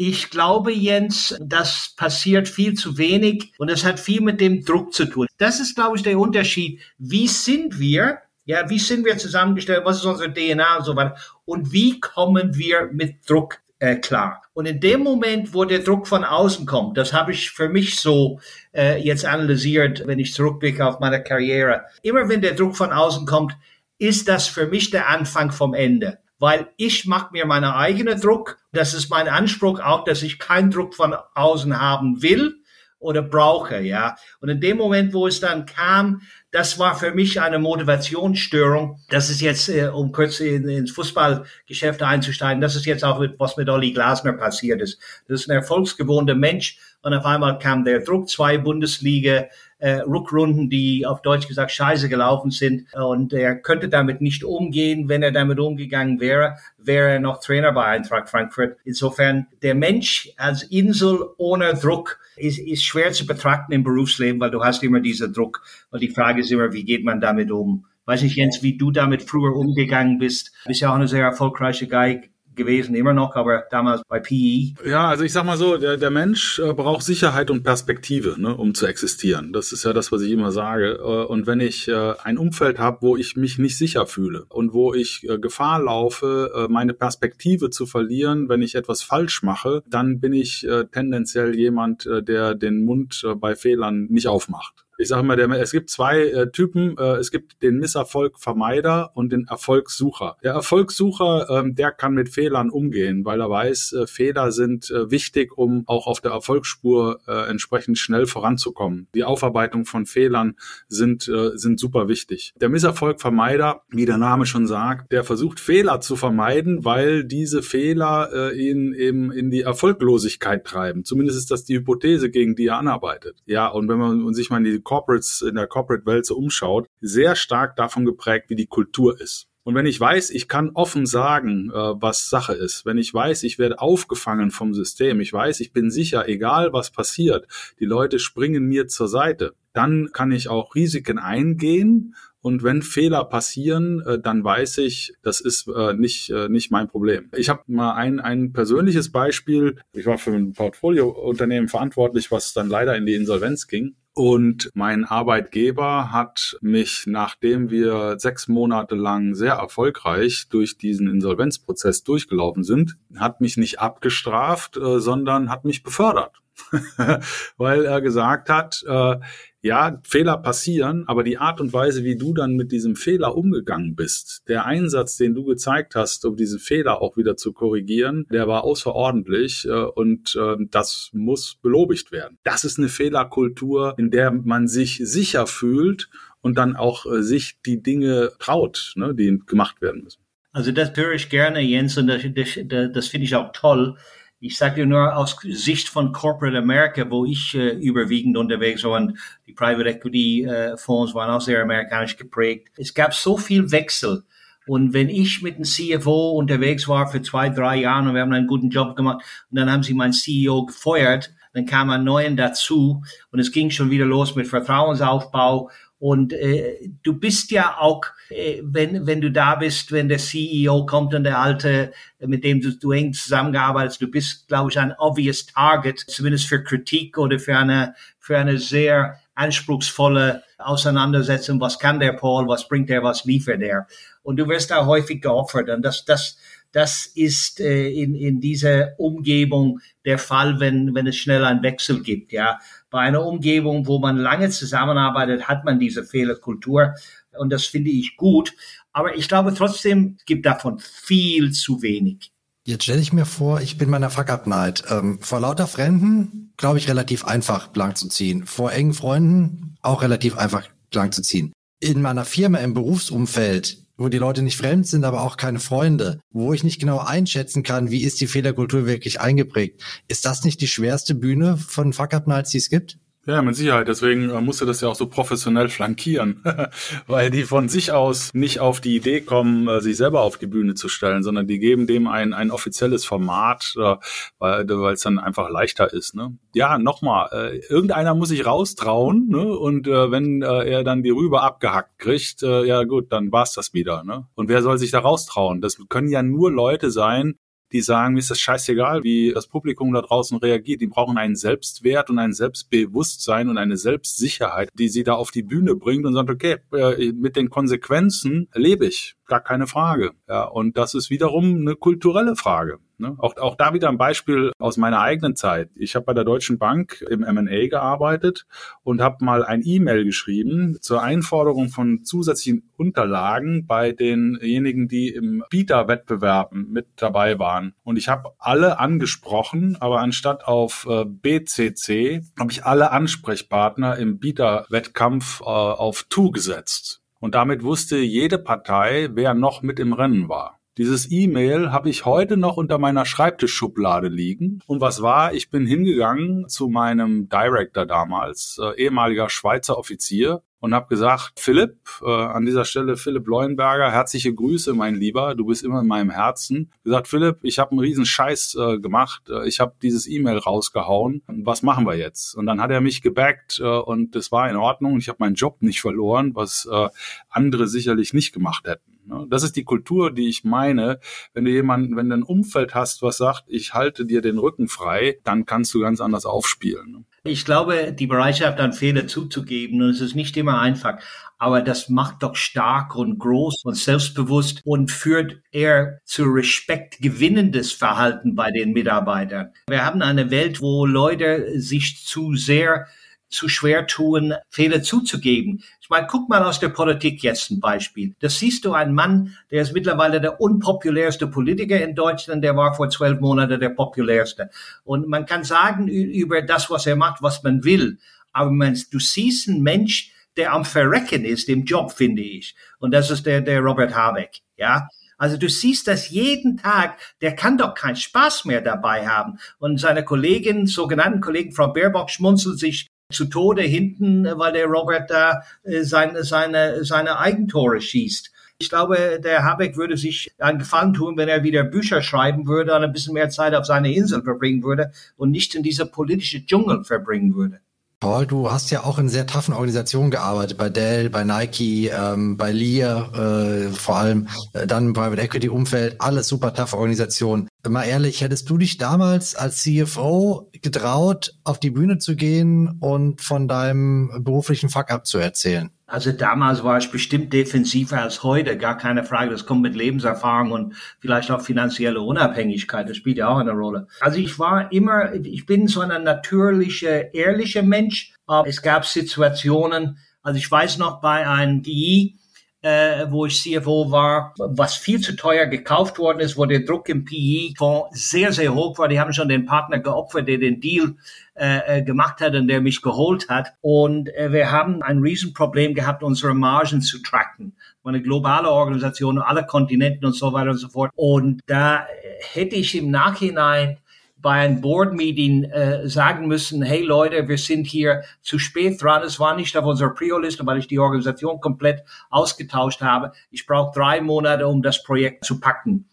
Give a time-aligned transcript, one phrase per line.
[0.02, 4.94] Ich glaube, Jens, das passiert viel zu wenig und es hat viel mit dem Druck
[4.94, 5.26] zu tun.
[5.36, 6.80] Das ist, glaube ich, der Unterschied.
[6.96, 9.82] Wie sind wir ja, wie sind wir zusammengestellt?
[9.84, 11.16] Was ist unsere DNA und so weiter?
[11.44, 14.40] Und wie kommen wir mit Druck äh, klar?
[14.54, 18.00] Und in dem Moment, wo der Druck von außen kommt, das habe ich für mich
[18.00, 18.40] so
[18.72, 21.84] äh, jetzt analysiert, wenn ich zurückblicke auf meine Karriere.
[22.00, 23.54] Immer wenn der Druck von außen kommt,
[23.98, 28.58] ist das für mich der Anfang vom Ende weil ich mache mir meinen eigenen Druck.
[28.72, 32.56] Das ist mein Anspruch auch, dass ich keinen Druck von außen haben will
[32.98, 34.16] oder brauche, ja.
[34.40, 39.00] Und in dem Moment, wo es dann kam, das war für mich eine Motivationsstörung.
[39.08, 43.56] Das ist jetzt, äh, um kurz in, ins Fußballgeschäft einzusteigen, das ist jetzt auch, was
[43.56, 45.00] mit Olli Glasner passiert ist.
[45.28, 49.46] Das ist ein erfolgsgewohnter Mensch und auf einmal kam der Druck, zwei Bundesliga
[49.80, 52.86] äh, Ruckrunden, die auf Deutsch gesagt scheiße gelaufen sind.
[52.94, 55.08] Und er könnte damit nicht umgehen.
[55.08, 58.76] Wenn er damit umgegangen wäre, wäre er noch Trainer bei Eintracht Frankfurt.
[58.84, 64.50] Insofern, der Mensch als Insel ohne Druck ist, ist schwer zu betrachten im Berufsleben, weil
[64.50, 65.62] du hast immer diesen Druck.
[65.90, 67.86] Und die Frage ist immer, wie geht man damit um?
[68.06, 70.52] Weiß nicht, Jens, wie du damit früher umgegangen bist.
[70.64, 74.74] Du bist ja auch eine sehr erfolgreiche Guy gewesen, immer noch, aber damals bei PE.
[74.86, 78.56] Ja, also ich sag mal so, der, der Mensch äh, braucht Sicherheit und Perspektive, ne,
[78.56, 79.52] um zu existieren.
[79.52, 80.98] Das ist ja das, was ich immer sage.
[81.00, 84.72] Äh, und wenn ich äh, ein Umfeld habe, wo ich mich nicht sicher fühle und
[84.72, 90.32] wo ich Gefahr laufe, meine Perspektive zu verlieren, wenn ich etwas falsch mache, dann bin
[90.32, 95.72] ich tendenziell jemand, der den Mund bei Fehlern nicht aufmacht ich sage immer, der, es
[95.72, 96.96] gibt zwei äh, Typen.
[96.98, 100.36] Äh, es gibt den Misserfolgvermeider und den Erfolgssucher.
[100.42, 105.10] Der Erfolgssucher, ähm, der kann mit Fehlern umgehen, weil er weiß, äh, Fehler sind äh,
[105.10, 109.08] wichtig, um auch auf der Erfolgsspur äh, entsprechend schnell voranzukommen.
[109.14, 110.56] Die Aufarbeitung von Fehlern
[110.88, 112.52] sind, äh, sind super wichtig.
[112.60, 118.28] Der Misserfolgvermeider, wie der Name schon sagt, der versucht Fehler zu vermeiden, weil diese Fehler
[118.32, 121.04] äh, ihn eben in die Erfolglosigkeit treiben.
[121.04, 123.38] Zumindest ist das die Hypothese, gegen die er anarbeitet.
[123.46, 127.36] Ja, und wenn man sich mal in die Corporates, in der Corporate-Welt so umschaut, sehr
[127.36, 129.46] stark davon geprägt, wie die Kultur ist.
[129.62, 133.44] Und wenn ich weiß, ich kann offen sagen, äh, was Sache ist, wenn ich weiß,
[133.44, 137.46] ich werde aufgefangen vom System, ich weiß, ich bin sicher, egal was passiert,
[137.78, 143.24] die Leute springen mir zur Seite, dann kann ich auch Risiken eingehen Und wenn Fehler
[143.24, 147.30] passieren, äh, dann weiß ich, das ist äh, nicht, äh, nicht mein Problem.
[147.36, 149.76] Ich habe mal ein, ein persönliches Beispiel.
[149.92, 153.94] Ich war für ein Portfoliounternehmen verantwortlich, was dann leider in die Insolvenz ging.
[154.12, 162.02] Und mein Arbeitgeber hat mich, nachdem wir sechs Monate lang sehr erfolgreich durch diesen Insolvenzprozess
[162.02, 166.42] durchgelaufen sind, hat mich nicht abgestraft, äh, sondern hat mich befördert.
[167.56, 169.16] Weil er gesagt hat, äh,
[169.62, 173.94] ja, Fehler passieren, aber die Art und Weise, wie du dann mit diesem Fehler umgegangen
[173.94, 178.48] bist, der Einsatz, den du gezeigt hast, um diesen Fehler auch wieder zu korrigieren, der
[178.48, 182.38] war außerordentlich äh, und äh, das muss belobigt werden.
[182.42, 186.08] Das ist eine Fehlerkultur, in der man sich sicher fühlt
[186.40, 190.22] und dann auch äh, sich die Dinge traut, ne, die gemacht werden müssen.
[190.52, 192.58] Also das höre ich gerne, Jens, und das, das,
[192.92, 193.96] das finde ich auch toll.
[194.42, 198.92] Ich sage dir nur aus Sicht von Corporate America, wo ich äh, überwiegend unterwegs war
[198.92, 202.68] und die Private Equity äh, Fonds waren auch sehr amerikanisch geprägt.
[202.78, 204.24] Es gab so viel Wechsel.
[204.66, 208.32] Und wenn ich mit dem CFO unterwegs war für zwei, drei Jahre und wir haben
[208.32, 212.36] einen guten Job gemacht und dann haben sie meinen CEO gefeuert, dann kam ein neuen
[212.36, 218.00] dazu und es ging schon wieder los mit Vertrauensaufbau und äh, du bist ja auch,
[218.30, 222.62] äh, wenn, wenn du da bist, wenn der CEO kommt und der alte, mit dem
[222.62, 227.38] du, du eng zusammengearbeitet, du bist, glaube ich, ein obvious Target, zumindest für Kritik oder
[227.38, 231.60] für eine, für eine sehr anspruchsvolle Auseinandersetzung.
[231.60, 232.48] Was kann der Paul?
[232.48, 233.02] Was bringt er?
[233.02, 233.86] Was liefert er?
[234.22, 235.68] Und du wirst da häufig geopfert.
[235.68, 236.38] Und das, das,
[236.72, 242.02] das ist äh, in, in dieser Umgebung der Fall, wenn, wenn es schnell einen Wechsel
[242.02, 242.32] gibt.
[242.32, 242.58] Ja,
[242.90, 246.94] bei einer Umgebung, wo man lange zusammenarbeitet, hat man diese Fehlerkultur
[247.38, 248.54] und das finde ich gut.
[248.92, 252.32] Aber ich glaube trotzdem, gibt davon viel zu wenig.
[252.66, 254.84] Jetzt stelle ich mir vor, ich bin meiner Fuck-Up-Night.
[254.90, 258.46] Ähm, vor lauter Fremden, glaube ich, relativ einfach blank zu ziehen.
[258.46, 261.52] Vor engen Freunden auch relativ einfach blank zu ziehen.
[261.80, 266.20] In meiner Firma, im Berufsumfeld, wo die Leute nicht fremd sind, aber auch keine Freunde,
[266.30, 269.82] wo ich nicht genau einschätzen kann, wie ist die Fehlerkultur wirklich eingeprägt.
[270.08, 272.98] Ist das nicht die schwerste Bühne von Fuck-Up-Nights, die es gibt?
[273.26, 273.86] Ja, mit Sicherheit.
[273.86, 276.42] Deswegen äh, musste das ja auch so professionell flankieren,
[277.06, 280.46] weil die von sich aus nicht auf die Idee kommen, äh, sich selber auf die
[280.46, 283.96] Bühne zu stellen, sondern die geben dem ein, ein offizielles Format, äh,
[284.38, 286.14] weil es dann einfach leichter ist.
[286.14, 286.38] Ne?
[286.54, 289.46] Ja, nochmal, irgendeiner muss sich raustrauen ne?
[289.46, 294.02] und wenn er dann die Rübe abgehackt kriegt, ja gut, dann war's das wieder.
[294.04, 294.26] Ne?
[294.34, 295.60] Und wer soll sich da raustrauen?
[295.60, 297.34] Das können ja nur Leute sein,
[297.72, 300.80] die sagen, mir ist das scheißegal, wie das Publikum da draußen reagiert.
[300.80, 305.42] Die brauchen einen Selbstwert und ein Selbstbewusstsein und eine Selbstsicherheit, die sie da auf die
[305.42, 310.12] Bühne bringt und sagt, okay, äh, mit den Konsequenzen lebe ich gar keine Frage.
[310.28, 312.78] Ja, und das ist wiederum eine kulturelle Frage.
[313.00, 313.16] Ne?
[313.18, 315.70] Auch, auch da wieder ein Beispiel aus meiner eigenen Zeit.
[315.74, 318.46] Ich habe bei der Deutschen Bank im M&A gearbeitet
[318.82, 325.42] und habe mal ein E-Mail geschrieben zur Einforderung von zusätzlichen Unterlagen bei denjenigen, die im
[325.48, 327.74] Bieterwettbewerben mit dabei waren.
[327.82, 334.18] Und ich habe alle angesprochen, aber anstatt auf äh, BCC habe ich alle Ansprechpartner im
[334.18, 337.00] Bieterwettkampf äh, auf Tu gesetzt.
[337.18, 340.59] Und damit wusste jede Partei, wer noch mit im Rennen war.
[340.80, 344.60] Dieses E-Mail habe ich heute noch unter meiner Schreibtischschublade liegen.
[344.66, 345.34] Und was war?
[345.34, 351.76] Ich bin hingegangen zu meinem Director damals, äh, ehemaliger Schweizer Offizier, und habe gesagt, Philipp,
[352.02, 356.10] äh, an dieser Stelle Philipp Leuenberger, herzliche Grüße, mein Lieber, du bist immer in meinem
[356.10, 356.70] Herzen.
[356.82, 361.22] Gesagt, Philipp, ich habe einen riesen Scheiß äh, gemacht, äh, ich habe dieses E-Mail rausgehauen,
[361.26, 362.34] was machen wir jetzt?
[362.34, 364.98] Und dann hat er mich gebackt äh, und das war in Ordnung.
[364.98, 366.88] Ich habe meinen Job nicht verloren, was äh,
[367.28, 368.99] andere sicherlich nicht gemacht hätten.
[369.10, 369.26] Ne?
[369.28, 371.00] Das ist die Kultur, die ich meine.
[371.34, 374.68] Wenn du jemanden, wenn du ein Umfeld hast, was sagt, ich halte dir den Rücken
[374.68, 376.92] frei, dann kannst du ganz anders aufspielen.
[376.92, 377.04] Ne?
[377.22, 380.98] Ich glaube, die Bereitschaft an Fehler zuzugeben, und es ist nicht immer einfach,
[381.36, 388.34] aber das macht doch stark und groß und selbstbewusst und führt eher zu respektgewinnendes Verhalten
[388.34, 389.52] bei den Mitarbeitern.
[389.68, 392.86] Wir haben eine Welt, wo Leute sich zu sehr
[393.30, 395.62] zu schwer tun, Fehler zuzugeben.
[395.80, 398.14] Ich meine, guck mal aus der Politik jetzt ein Beispiel.
[398.20, 402.74] Das siehst du einen Mann, der ist mittlerweile der unpopulärste Politiker in Deutschland, der war
[402.74, 404.50] vor zwölf Monaten der populärste.
[404.84, 407.98] Und man kann sagen über das, was er macht, was man will.
[408.32, 412.54] Aber man, du siehst einen Mensch, der am Verrecken ist im Job, finde ich.
[412.78, 414.88] Und das ist der, der Robert Habeck, ja.
[415.20, 419.38] Also du siehst das jeden Tag, der kann doch keinen Spaß mehr dabei haben.
[419.58, 425.10] Und seine Kollegin, sogenannten Kollegen, Frau Baerbock, schmunzelt sich zu Tode hinten, weil der Robert
[425.10, 428.32] da äh, seine, seine, seine Eigentore schießt.
[428.58, 432.74] Ich glaube, der Habeck würde sich einen Gefallen tun, wenn er wieder Bücher schreiben würde
[432.76, 436.44] und ein bisschen mehr Zeit auf seine Insel verbringen würde und nicht in dieser politische
[436.44, 437.60] Dschungel verbringen würde.
[438.00, 442.38] Paul, du hast ja auch in sehr taffen Organisationen gearbeitet, bei Dell, bei Nike, ähm,
[442.38, 447.48] bei Lear, äh, vor allem äh, dann im Private Equity Umfeld, alles super taffe Organisationen.
[447.68, 453.20] Mal ehrlich, hättest du dich damals als CFO getraut, auf die Bühne zu gehen und
[453.20, 455.70] von deinem beruflichen Fuck-up zu erzählen?
[455.90, 459.30] Also damals war ich bestimmt defensiver als heute, gar keine Frage.
[459.30, 462.88] Das kommt mit Lebenserfahrung und vielleicht auch finanzielle Unabhängigkeit.
[462.88, 463.88] Das spielt ja auch eine Rolle.
[464.00, 468.14] Also ich war immer, ich bin so ein natürlicher, ehrlicher Mensch.
[468.26, 472.19] Aber es gab Situationen, also ich weiß noch bei einem DI,
[472.62, 476.88] äh, wo ich CFO war, was viel zu teuer gekauft worden ist, wo der Druck
[476.88, 478.88] im PE-Fonds sehr, sehr hoch war.
[478.88, 480.94] Die haben schon den Partner geopfert, der den Deal
[481.34, 483.54] äh, äh, gemacht hat und der mich geholt hat.
[483.62, 487.54] Und äh, wir haben ein Riesenproblem gehabt, unsere Margen zu tracken.
[487.82, 490.92] Eine globale Organisation, alle Kontinenten und so weiter und so fort.
[490.94, 491.86] Und da
[492.32, 493.78] hätte ich im Nachhinein
[494.20, 499.02] bei einem Board-Meeting äh, sagen müssen, hey Leute, wir sind hier zu spät dran.
[499.02, 503.12] Es war nicht auf unserer Prio-Liste, weil ich die Organisation komplett ausgetauscht habe.
[503.30, 505.88] Ich brauche drei Monate, um das Projekt zu packen.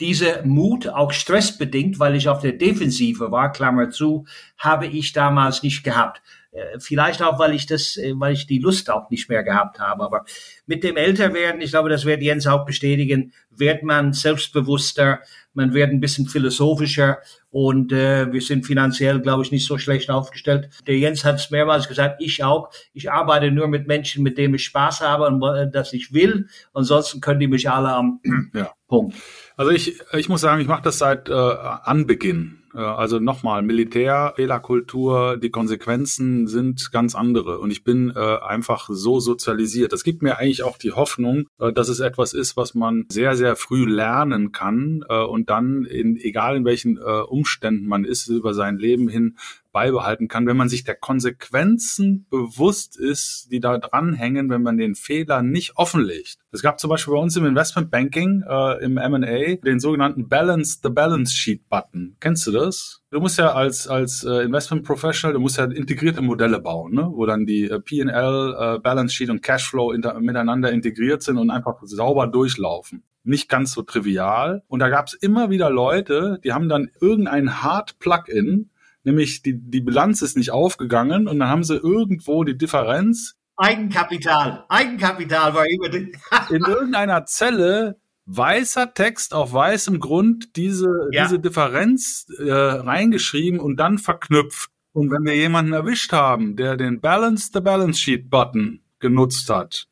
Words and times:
Diese 0.00 0.42
Mut, 0.44 0.88
auch 0.88 1.12
stressbedingt, 1.12 1.98
weil 1.98 2.16
ich 2.16 2.28
auf 2.28 2.40
der 2.40 2.52
Defensive 2.52 3.30
war, 3.30 3.50
Klammer 3.50 3.88
zu, 3.88 4.26
habe 4.58 4.86
ich 4.86 5.12
damals 5.12 5.62
nicht 5.62 5.84
gehabt. 5.84 6.20
Äh, 6.56 6.80
vielleicht 6.80 7.22
auch, 7.22 7.38
weil 7.38 7.54
ich 7.54 7.66
das, 7.66 7.96
äh, 7.96 8.12
weil 8.16 8.32
ich 8.32 8.46
die 8.46 8.58
Lust 8.58 8.90
auch 8.90 9.10
nicht 9.10 9.28
mehr 9.28 9.42
gehabt 9.42 9.78
habe. 9.78 10.02
Aber 10.02 10.24
mit 10.66 10.82
dem 10.84 10.96
Älterwerden, 10.96 11.60
ich 11.60 11.70
glaube, 11.70 11.88
das 11.90 12.04
wird 12.04 12.22
Jens 12.22 12.46
auch 12.46 12.64
bestätigen, 12.64 13.32
wird 13.50 13.82
man 13.82 14.12
selbstbewusster, 14.12 15.20
man 15.52 15.74
wird 15.74 15.90
ein 15.90 16.00
bisschen 16.00 16.26
philosophischer 16.26 17.18
und 17.50 17.92
äh, 17.92 18.32
wir 18.32 18.40
sind 18.40 18.66
finanziell, 18.66 19.20
glaube 19.20 19.42
ich, 19.42 19.52
nicht 19.52 19.66
so 19.66 19.78
schlecht 19.78 20.10
aufgestellt. 20.10 20.70
Der 20.86 20.98
Jens 20.98 21.24
hat 21.24 21.36
es 21.36 21.50
mehrmals 21.50 21.88
gesagt, 21.88 22.20
ich 22.20 22.42
auch. 22.42 22.70
Ich 22.92 23.10
arbeite 23.10 23.50
nur 23.50 23.68
mit 23.68 23.86
Menschen, 23.86 24.22
mit 24.22 24.38
denen 24.38 24.54
ich 24.54 24.64
Spaß 24.64 25.00
habe 25.02 25.26
und 25.26 25.42
äh, 25.42 25.70
das 25.70 25.92
ich 25.92 26.12
will. 26.12 26.48
Ansonsten 26.72 27.20
können 27.20 27.40
die 27.40 27.48
mich 27.48 27.68
alle 27.68 27.90
am 27.90 28.20
ja. 28.54 28.72
Punkt. 28.88 29.16
Also 29.56 29.72
ich, 29.72 30.00
ich 30.12 30.28
muss 30.28 30.42
sagen, 30.42 30.60
ich 30.60 30.68
mache 30.68 30.82
das 30.82 30.98
seit 30.98 31.28
äh, 31.28 31.32
Anbeginn. 31.32 32.62
Äh, 32.76 32.80
also 32.80 33.18
nochmal, 33.18 33.62
Militär, 33.62 34.34
Fehlerkultur, 34.36 35.38
die 35.38 35.50
Konsequenzen 35.50 36.46
sind 36.46 36.92
ganz 36.92 37.14
andere. 37.14 37.58
Und 37.58 37.70
ich 37.70 37.82
bin 37.82 38.12
äh, 38.14 38.38
einfach 38.38 38.88
so 38.90 39.18
sozialisiert. 39.18 39.92
Das 39.92 40.04
gibt 40.04 40.22
mir 40.22 40.38
eigentlich 40.38 40.62
auch 40.62 40.76
die 40.76 40.92
Hoffnung, 40.92 41.46
äh, 41.58 41.72
dass 41.72 41.88
es 41.88 42.00
etwas 42.00 42.34
ist, 42.34 42.56
was 42.56 42.74
man 42.74 43.06
sehr, 43.08 43.34
sehr 43.36 43.56
früh 43.56 43.86
lernen 43.86 44.52
kann 44.52 45.04
äh, 45.08 45.22
und 45.22 45.50
dann, 45.50 45.84
in, 45.84 46.16
egal 46.16 46.56
in 46.56 46.64
welchen 46.64 46.98
äh, 46.98 47.00
Umständen 47.00 47.86
man 47.86 48.04
ist, 48.04 48.28
über 48.28 48.54
sein 48.54 48.78
Leben 48.78 49.08
hin 49.08 49.36
beibehalten 49.76 50.26
kann, 50.26 50.46
wenn 50.46 50.56
man 50.56 50.70
sich 50.70 50.84
der 50.84 50.94
Konsequenzen 50.94 52.26
bewusst 52.30 52.98
ist, 52.98 53.48
die 53.52 53.60
da 53.60 53.76
dranhängen, 53.76 54.48
wenn 54.48 54.62
man 54.62 54.78
den 54.78 54.94
Fehler 54.94 55.42
nicht 55.42 55.76
offenlegt. 55.76 56.38
Es 56.50 56.62
gab 56.62 56.80
zum 56.80 56.88
Beispiel 56.88 57.12
bei 57.12 57.20
uns 57.20 57.36
im 57.36 57.44
Investment 57.44 57.90
Banking, 57.90 58.42
äh, 58.48 58.82
im 58.82 58.96
M&A, 58.96 59.56
den 59.56 59.78
sogenannten 59.78 60.30
Balance 60.30 60.78
the 60.82 60.88
Balance 60.88 61.36
Sheet 61.36 61.68
Button. 61.68 62.16
Kennst 62.20 62.46
du 62.46 62.52
das? 62.52 63.02
Du 63.10 63.20
musst 63.20 63.38
ja 63.38 63.52
als, 63.52 63.86
als 63.86 64.24
äh, 64.24 64.44
Investment 64.44 64.82
Professional, 64.82 65.34
du 65.34 65.40
musst 65.40 65.58
ja 65.58 65.66
integrierte 65.66 66.22
Modelle 66.22 66.58
bauen, 66.58 66.94
ne? 66.94 67.10
wo 67.12 67.26
dann 67.26 67.44
die 67.44 67.64
äh, 67.64 67.78
P&L, 67.78 68.08
äh, 68.08 68.78
Balance 68.78 69.14
Sheet 69.14 69.28
und 69.28 69.42
Cashflow 69.42 69.92
miteinander 70.20 70.72
integriert 70.72 71.22
sind 71.22 71.36
und 71.36 71.50
einfach 71.50 71.76
sauber 71.82 72.28
durchlaufen 72.28 73.02
nicht 73.26 73.48
ganz 73.48 73.72
so 73.72 73.82
trivial. 73.82 74.62
Und 74.68 74.78
da 74.78 74.88
gab 74.88 75.08
es 75.08 75.14
immer 75.14 75.50
wieder 75.50 75.68
Leute, 75.68 76.38
die 76.44 76.52
haben 76.52 76.68
dann 76.68 76.90
irgendein 77.00 77.60
Hard-Plugin 77.60 78.70
nämlich 79.06 79.42
die, 79.42 79.54
die 79.58 79.80
Bilanz 79.80 80.20
ist 80.20 80.36
nicht 80.36 80.50
aufgegangen 80.50 81.28
und 81.28 81.38
dann 81.38 81.48
haben 81.48 81.64
sie 81.64 81.76
irgendwo 81.76 82.44
die 82.44 82.58
Differenz. 82.58 83.36
Eigenkapital, 83.56 84.66
Eigenkapital 84.68 85.54
war 85.54 85.64
immer 85.66 85.94
in 86.50 86.62
irgendeiner 86.62 87.24
Zelle 87.24 87.98
weißer 88.26 88.92
Text 88.92 89.32
auf 89.32 89.52
weißem 89.52 90.00
Grund 90.00 90.56
diese, 90.56 91.08
ja. 91.12 91.24
diese 91.24 91.38
Differenz 91.38 92.26
äh, 92.38 92.52
reingeschrieben 92.52 93.60
und 93.60 93.76
dann 93.76 93.98
verknüpft. 93.98 94.70
Und 94.92 95.10
wenn 95.10 95.24
wir 95.24 95.36
jemanden 95.36 95.72
erwischt 95.72 96.12
haben, 96.12 96.56
der 96.56 96.76
den 96.76 97.00
Balance 97.00 97.50
the 97.52 97.60
Balance 97.60 98.00
Sheet 98.00 98.28
Button 98.28 98.80
genutzt 98.98 99.48
hat, 99.48 99.86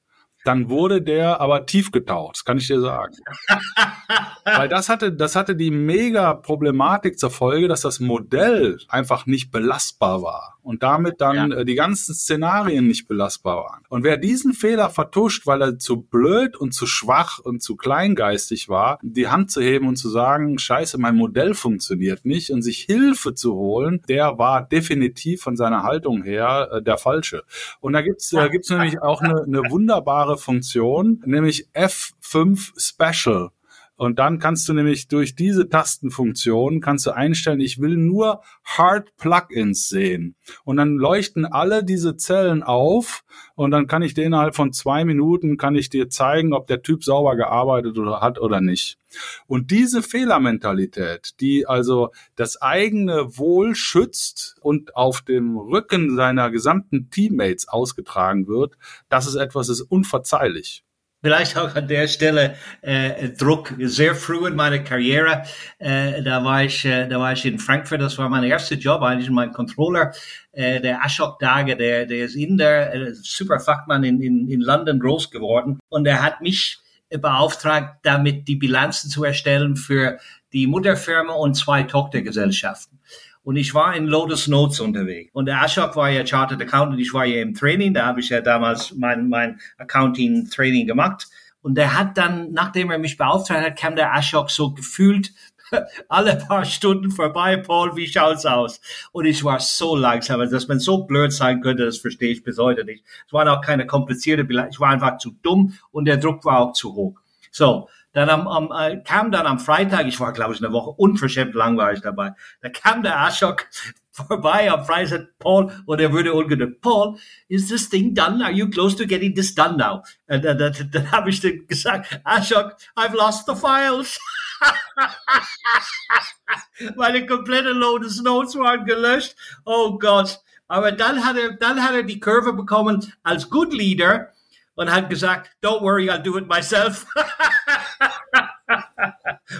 dann 0.44 0.68
wurde 0.68 1.02
der 1.02 1.40
aber 1.40 1.66
tief 1.66 1.90
getaucht, 1.90 2.36
das 2.36 2.44
kann 2.44 2.58
ich 2.58 2.66
dir 2.66 2.80
sagen. 2.80 3.14
Weil 4.44 4.68
das 4.68 4.88
hatte, 4.88 5.12
das 5.12 5.36
hatte 5.36 5.56
die 5.56 5.70
mega 5.70 6.34
Problematik 6.34 7.18
zur 7.18 7.30
Folge, 7.30 7.68
dass 7.68 7.80
das 7.80 8.00
Modell 8.00 8.78
einfach 8.88 9.26
nicht 9.26 9.50
belastbar 9.50 10.22
war 10.22 10.58
und 10.64 10.82
damit 10.82 11.20
dann 11.20 11.50
ja. 11.50 11.58
äh, 11.58 11.64
die 11.64 11.74
ganzen 11.74 12.14
Szenarien 12.14 12.86
nicht 12.86 13.06
belastbar 13.06 13.64
waren. 13.64 13.82
Und 13.88 14.02
wer 14.02 14.16
diesen 14.16 14.54
Fehler 14.54 14.90
vertuscht, 14.90 15.46
weil 15.46 15.62
er 15.62 15.78
zu 15.78 16.02
blöd 16.02 16.56
und 16.56 16.72
zu 16.72 16.86
schwach 16.86 17.38
und 17.38 17.62
zu 17.62 17.76
kleingeistig 17.76 18.68
war, 18.68 18.98
die 19.02 19.28
Hand 19.28 19.50
zu 19.50 19.60
heben 19.60 19.86
und 19.86 19.96
zu 19.96 20.08
sagen, 20.08 20.58
scheiße, 20.58 20.98
mein 20.98 21.16
Modell 21.16 21.54
funktioniert 21.54 22.24
nicht 22.24 22.50
und 22.50 22.62
sich 22.62 22.78
Hilfe 22.78 23.34
zu 23.34 23.54
holen, 23.54 24.02
der 24.08 24.38
war 24.38 24.66
definitiv 24.66 25.42
von 25.42 25.56
seiner 25.56 25.82
Haltung 25.82 26.22
her 26.22 26.68
äh, 26.72 26.82
der 26.82 26.98
falsche. 26.98 27.44
Und 27.80 27.92
da 27.92 28.02
gibt's 28.02 28.32
äh, 28.32 28.48
gibt's 28.48 28.70
nämlich 28.70 29.00
auch 29.02 29.20
eine, 29.20 29.42
eine 29.42 29.62
wunderbare 29.70 30.33
Funktion, 30.36 31.22
nämlich 31.26 31.68
F5 31.74 32.72
Special. 32.76 33.50
Und 33.96 34.18
dann 34.18 34.40
kannst 34.40 34.68
du 34.68 34.72
nämlich 34.72 35.06
durch 35.06 35.36
diese 35.36 35.68
Tastenfunktion 35.68 36.80
kannst 36.80 37.06
du 37.06 37.12
einstellen, 37.12 37.60
ich 37.60 37.80
will 37.80 37.96
nur 37.96 38.42
Hard 38.64 39.16
Plugins 39.16 39.88
sehen. 39.88 40.34
Und 40.64 40.78
dann 40.78 40.96
leuchten 40.96 41.46
alle 41.46 41.84
diese 41.84 42.16
Zellen 42.16 42.62
auf 42.64 43.24
und 43.54 43.70
dann 43.70 43.86
kann 43.86 44.02
ich 44.02 44.14
dir 44.14 44.24
innerhalb 44.24 44.56
von 44.56 44.72
zwei 44.72 45.04
Minuten 45.04 45.56
kann 45.56 45.76
ich 45.76 45.90
dir 45.90 46.08
zeigen, 46.08 46.52
ob 46.52 46.66
der 46.66 46.82
Typ 46.82 47.04
sauber 47.04 47.36
gearbeitet 47.36 47.96
oder 47.98 48.20
hat 48.20 48.40
oder 48.40 48.60
nicht. 48.60 48.98
Und 49.46 49.70
diese 49.70 50.02
Fehlermentalität, 50.02 51.40
die 51.40 51.66
also 51.66 52.10
das 52.34 52.60
eigene 52.60 53.36
Wohl 53.38 53.76
schützt 53.76 54.56
und 54.60 54.96
auf 54.96 55.22
dem 55.22 55.56
Rücken 55.56 56.16
seiner 56.16 56.50
gesamten 56.50 57.10
Teammates 57.10 57.68
ausgetragen 57.68 58.48
wird, 58.48 58.76
das 59.08 59.26
ist 59.28 59.36
etwas, 59.36 59.68
das 59.68 59.80
ist 59.80 59.90
unverzeihlich. 59.90 60.84
Vielleicht 61.24 61.56
auch 61.56 61.74
an 61.74 61.88
der 61.88 62.06
Stelle 62.06 62.54
äh, 62.82 63.30
Druck 63.30 63.72
sehr 63.78 64.14
früh 64.14 64.46
in 64.46 64.56
meiner 64.56 64.80
Karriere. 64.80 65.44
Äh, 65.78 66.22
da 66.22 66.44
war 66.44 66.64
ich, 66.64 66.84
äh, 66.84 67.08
da 67.08 67.18
war 67.18 67.32
ich 67.32 67.46
in 67.46 67.58
Frankfurt. 67.58 68.02
Das 68.02 68.18
war 68.18 68.28
mein 68.28 68.44
erster 68.44 68.74
Job 68.74 69.00
eigentlich, 69.00 69.30
mein 69.30 69.50
Controller. 69.50 70.12
Äh, 70.52 70.82
der 70.82 71.00
Ashok 71.02 71.38
Dage, 71.38 71.78
der, 71.78 72.04
der 72.04 72.26
ist 72.26 72.34
in 72.34 72.58
der 72.58 72.94
äh, 72.94 73.14
super 73.14 73.58
Fachmann 73.58 74.04
in, 74.04 74.20
in, 74.20 74.48
in 74.50 74.60
London 74.60 75.00
groß 75.00 75.30
geworden 75.30 75.78
und 75.88 76.06
er 76.06 76.22
hat 76.22 76.42
mich 76.42 76.80
beauftragt, 77.08 78.00
damit 78.02 78.46
die 78.46 78.56
Bilanzen 78.56 79.08
zu 79.08 79.24
erstellen 79.24 79.76
für 79.76 80.18
die 80.52 80.66
Mutterfirma 80.66 81.32
und 81.32 81.54
zwei 81.54 81.84
Tochtergesellschaften. 81.84 83.00
Und 83.44 83.56
ich 83.56 83.74
war 83.74 83.94
in 83.94 84.06
Lotus 84.06 84.48
Notes 84.48 84.80
unterwegs. 84.80 85.30
Und 85.34 85.46
der 85.46 85.62
Ashok 85.62 85.94
war 85.96 86.10
ja 86.10 86.26
Chartered 86.26 86.62
Accountant, 86.62 87.00
ich 87.00 87.12
war 87.12 87.26
ja 87.26 87.42
im 87.42 87.54
Training, 87.54 87.94
da 87.94 88.06
habe 88.06 88.20
ich 88.20 88.30
ja 88.30 88.40
damals 88.40 88.94
mein, 88.96 89.28
mein 89.28 89.60
Accounting-Training 89.78 90.86
gemacht. 90.86 91.28
Und 91.60 91.76
der 91.76 91.98
hat 91.98 92.18
dann, 92.18 92.52
nachdem 92.52 92.90
er 92.90 92.98
mich 92.98 93.16
beauftragt 93.16 93.64
hat, 93.64 93.78
kam 93.78 93.96
der 93.96 94.12
Ashok 94.14 94.50
so 94.50 94.72
gefühlt 94.72 95.32
alle 96.08 96.36
paar 96.36 96.64
Stunden 96.64 97.10
vorbei, 97.10 97.56
Paul, 97.56 97.96
wie 97.96 98.06
schaut's 98.06 98.46
aus? 98.46 98.80
Und 99.12 99.26
ich 99.26 99.44
war 99.44 99.60
so 99.60 99.96
langsam, 99.96 100.40
also 100.40 100.54
dass 100.54 100.68
man 100.68 100.80
so 100.80 101.04
blöd 101.04 101.32
sein 101.32 101.60
könnte, 101.60 101.84
das 101.84 101.98
verstehe 101.98 102.32
ich 102.32 102.42
bis 102.42 102.58
heute 102.58 102.84
nicht. 102.84 103.04
Es 103.26 103.32
waren 103.32 103.48
auch 103.48 103.60
keine 103.60 103.86
komplizierte 103.86 104.44
Bilanz, 104.44 104.74
ich 104.74 104.80
war 104.80 104.90
einfach 104.90 105.18
zu 105.18 105.32
dumm 105.42 105.74
und 105.90 106.06
der 106.06 106.16
Druck 106.16 106.44
war 106.44 106.60
auch 106.60 106.72
zu 106.72 106.94
hoch. 106.94 107.20
So, 107.50 107.88
dann 108.14 108.30
am, 108.30 108.48
am, 108.48 108.72
äh, 108.72 109.02
kam 109.02 109.30
dann 109.30 109.46
am 109.46 109.58
Freitag, 109.58 110.06
ich 110.06 110.18
war 110.20 110.32
glaube 110.32 110.54
ich 110.54 110.64
eine 110.64 110.72
Woche 110.72 110.90
unverschämt 110.90 111.54
langweilig 111.54 112.00
dabei, 112.00 112.32
da 112.62 112.70
kam 112.70 113.02
der 113.02 113.26
Ashok 113.26 113.66
vorbei 114.10 114.70
am 114.70 114.84
Freitag, 114.84 115.28
Paul, 115.38 115.70
und 115.84 116.00
er 116.00 116.12
würde 116.12 116.32
ungeduldig, 116.32 116.80
Paul, 116.80 117.18
is 117.48 117.68
this 117.68 117.88
thing 117.88 118.14
done? 118.14 118.42
Are 118.42 118.52
you 118.52 118.70
close 118.70 118.96
to 118.96 119.06
getting 119.06 119.34
this 119.34 119.54
done 119.54 119.76
now? 119.76 120.02
Und 120.28 120.44
dann, 120.44 120.56
dann, 120.56 120.90
dann 120.90 121.12
habe 121.12 121.30
ich 121.30 121.40
dann 121.40 121.66
gesagt, 121.66 122.20
Ashok, 122.24 122.76
I've 122.96 123.14
lost 123.14 123.46
the 123.46 123.54
files. 123.54 124.18
Meine 126.96 127.26
komplette 127.26 127.70
Lotus 127.70 128.22
Notes 128.22 128.56
waren 128.56 128.84
gelöscht. 128.84 129.34
Oh 129.64 129.98
Gott. 129.98 130.40
Aber 130.68 130.92
dann 130.92 131.24
hat 131.24 131.36
er, 131.36 131.56
dann 131.56 131.82
hat 131.82 131.94
er 131.94 132.04
die 132.04 132.20
Kurve 132.20 132.52
bekommen 132.52 133.12
als 133.22 133.50
Good 133.50 133.74
Leader 133.74 134.32
und 134.76 134.92
hat 134.92 135.10
gesagt, 135.10 135.50
don't 135.62 135.82
worry, 135.82 136.10
I'll 136.10 136.22
do 136.22 136.38
it 136.38 136.48
myself. 136.48 137.06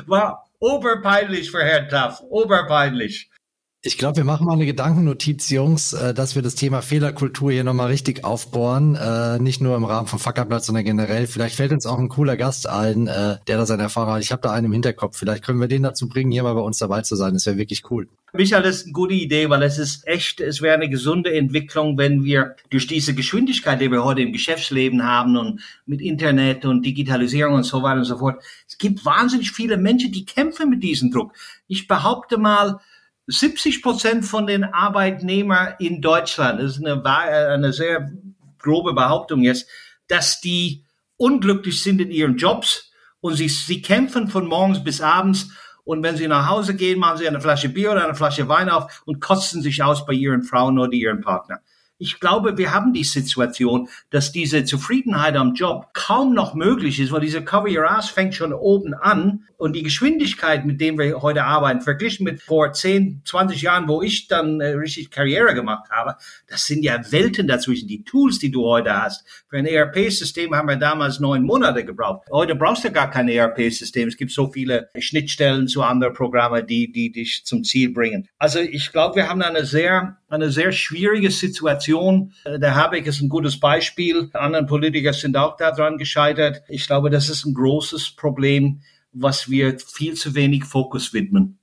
War 0.07 0.48
oberpeinlich 0.59 1.50
für 1.50 1.62
Herrn 1.62 1.88
Taff. 1.88 2.20
Oberpeinlich. 2.20 3.30
Ich 3.86 3.98
glaube, 3.98 4.16
wir 4.16 4.24
machen 4.24 4.46
mal 4.46 4.54
eine 4.54 4.64
Gedankennotiz, 4.64 5.50
Jungs, 5.50 5.92
äh, 5.92 6.14
dass 6.14 6.34
wir 6.34 6.40
das 6.40 6.54
Thema 6.54 6.80
Fehlerkultur 6.80 7.52
hier 7.52 7.64
nochmal 7.64 7.88
richtig 7.88 8.24
aufbohren. 8.24 8.94
Äh, 8.94 9.38
nicht 9.40 9.60
nur 9.60 9.76
im 9.76 9.84
Rahmen 9.84 10.06
vom 10.06 10.18
Fuckerblatt, 10.18 10.64
sondern 10.64 10.86
generell. 10.86 11.26
Vielleicht 11.26 11.56
fällt 11.56 11.70
uns 11.70 11.84
auch 11.84 11.98
ein 11.98 12.08
cooler 12.08 12.38
Gast 12.38 12.66
ein, 12.66 13.08
äh, 13.08 13.36
der 13.46 13.58
da 13.58 13.66
seine 13.66 13.82
Erfahrung 13.82 14.14
hat. 14.14 14.22
Ich 14.22 14.32
habe 14.32 14.40
da 14.40 14.52
einen 14.52 14.66
im 14.66 14.72
Hinterkopf. 14.72 15.18
Vielleicht 15.18 15.44
können 15.44 15.60
wir 15.60 15.68
den 15.68 15.82
dazu 15.82 16.08
bringen, 16.08 16.32
hier 16.32 16.44
mal 16.44 16.54
bei 16.54 16.62
uns 16.62 16.78
dabei 16.78 17.02
zu 17.02 17.14
sein. 17.14 17.34
Das 17.34 17.44
wäre 17.44 17.58
wirklich 17.58 17.82
cool. 17.90 18.08
Michael, 18.32 18.62
das 18.62 18.76
ist 18.76 18.84
eine 18.84 18.94
gute 18.94 19.12
Idee, 19.12 19.50
weil 19.50 19.62
es 19.62 19.78
ist 19.78 20.08
echt, 20.08 20.40
es 20.40 20.62
wäre 20.62 20.76
eine 20.76 20.88
gesunde 20.88 21.34
Entwicklung, 21.34 21.98
wenn 21.98 22.24
wir 22.24 22.56
durch 22.70 22.86
diese 22.86 23.14
Geschwindigkeit, 23.14 23.82
die 23.82 23.90
wir 23.90 24.02
heute 24.02 24.22
im 24.22 24.32
Geschäftsleben 24.32 25.04
haben 25.04 25.36
und 25.36 25.60
mit 25.84 26.00
Internet 26.00 26.64
und 26.64 26.86
Digitalisierung 26.86 27.52
und 27.52 27.64
so 27.64 27.82
weiter 27.82 27.98
und 27.98 28.06
so 28.06 28.16
fort, 28.16 28.42
es 28.66 28.78
gibt 28.78 29.04
wahnsinnig 29.04 29.50
viele 29.50 29.76
Menschen, 29.76 30.10
die 30.10 30.24
kämpfen 30.24 30.70
mit 30.70 30.82
diesem 30.82 31.10
Druck. 31.10 31.34
Ich 31.68 31.86
behaupte 31.86 32.38
mal, 32.38 32.80
70 33.26 33.82
Prozent 33.82 34.24
von 34.24 34.46
den 34.46 34.64
Arbeitnehmern 34.64 35.74
in 35.78 36.02
Deutschland, 36.02 36.60
das 36.60 36.76
ist 36.76 36.84
eine, 36.84 37.04
eine 37.04 37.72
sehr 37.72 38.12
grobe 38.58 38.92
Behauptung 38.92 39.42
jetzt, 39.42 39.68
dass 40.08 40.40
die 40.40 40.84
unglücklich 41.16 41.82
sind 41.82 42.00
in 42.00 42.10
ihren 42.10 42.37
Jobs 42.37 42.90
und 43.20 43.34
sie, 43.34 43.48
sie 43.48 43.80
kämpfen 43.80 44.28
von 44.28 44.46
morgens 44.46 44.84
bis 44.84 45.00
abends 45.00 45.50
und 45.84 46.02
wenn 46.02 46.16
sie 46.16 46.28
nach 46.28 46.48
Hause 46.48 46.74
gehen, 46.74 46.98
machen 46.98 47.18
sie 47.18 47.28
eine 47.28 47.40
Flasche 47.40 47.68
Bier 47.68 47.92
oder 47.92 48.04
eine 48.04 48.14
Flasche 48.14 48.48
Wein 48.48 48.68
auf 48.68 49.02
und 49.06 49.20
kosten 49.20 49.62
sich 49.62 49.82
aus 49.82 50.04
bei 50.04 50.14
ihren 50.14 50.42
Frauen 50.42 50.78
oder 50.78 50.92
ihren 50.92 51.20
Partner. 51.20 51.60
Ich 52.04 52.20
glaube, 52.20 52.58
wir 52.58 52.74
haben 52.74 52.92
die 52.92 53.02
Situation, 53.02 53.88
dass 54.10 54.30
diese 54.30 54.66
Zufriedenheit 54.66 55.36
am 55.36 55.54
Job 55.54 55.94
kaum 55.94 56.34
noch 56.34 56.52
möglich 56.52 57.00
ist, 57.00 57.12
weil 57.12 57.22
diese 57.22 57.42
Cover 57.42 57.70
Your 57.70 57.90
Ass 57.90 58.10
fängt 58.10 58.34
schon 58.34 58.52
oben 58.52 58.92
an 58.92 59.46
und 59.56 59.74
die 59.74 59.82
Geschwindigkeit, 59.82 60.66
mit 60.66 60.82
dem 60.82 60.98
wir 60.98 61.22
heute 61.22 61.44
arbeiten, 61.44 61.80
verglichen 61.80 62.24
mit 62.24 62.42
vor 62.42 62.74
10, 62.74 63.22
20 63.24 63.62
Jahren, 63.62 63.88
wo 63.88 64.02
ich 64.02 64.28
dann 64.28 64.60
äh, 64.60 64.72
richtig 64.72 65.10
Karriere 65.10 65.54
gemacht 65.54 65.88
habe, 65.90 66.16
das 66.46 66.66
sind 66.66 66.82
ja 66.82 67.00
Welten 67.10 67.48
dazwischen. 67.48 67.88
Die 67.88 68.04
Tools, 68.04 68.38
die 68.38 68.50
du 68.50 68.66
heute 68.66 69.00
hast. 69.00 69.24
Für 69.48 69.56
ein 69.56 69.64
ERP-System 69.64 70.54
haben 70.54 70.68
wir 70.68 70.76
damals 70.76 71.20
neun 71.20 71.44
Monate 71.44 71.86
gebraucht. 71.86 72.26
Heute 72.30 72.54
brauchst 72.54 72.84
du 72.84 72.92
gar 72.92 73.10
kein 73.10 73.30
ERP-System. 73.30 74.08
Es 74.08 74.18
gibt 74.18 74.32
so 74.32 74.50
viele 74.50 74.90
Schnittstellen 74.98 75.68
zu 75.68 75.82
anderen 75.82 76.12
Programmen, 76.12 76.66
die, 76.66 76.92
die 76.92 77.10
dich 77.10 77.46
zum 77.46 77.64
Ziel 77.64 77.94
bringen. 77.94 78.28
Also 78.38 78.58
ich 78.58 78.92
glaube, 78.92 79.16
wir 79.16 79.30
haben 79.30 79.40
eine 79.40 79.64
sehr 79.64 80.18
eine 80.34 80.50
sehr 80.50 80.72
schwierige 80.72 81.30
Situation. 81.30 81.93
Der 82.46 82.74
Habeck 82.74 83.07
ist 83.07 83.20
ein 83.20 83.28
gutes 83.28 83.59
Beispiel. 83.59 84.30
Andere 84.33 84.66
Politiker 84.66 85.12
sind 85.12 85.37
auch 85.37 85.57
daran 85.57 85.98
gescheitert. 85.98 86.62
Ich 86.68 86.87
glaube, 86.87 87.11
das 87.11 87.28
ist 87.28 87.44
ein 87.44 87.54
großes 87.54 88.12
Problem, 88.16 88.80
was 89.12 89.48
wir 89.48 89.78
viel 89.78 90.14
zu 90.14 90.35
wenig 90.35 90.64
Fokus 90.64 91.12
widmen. 91.12 91.59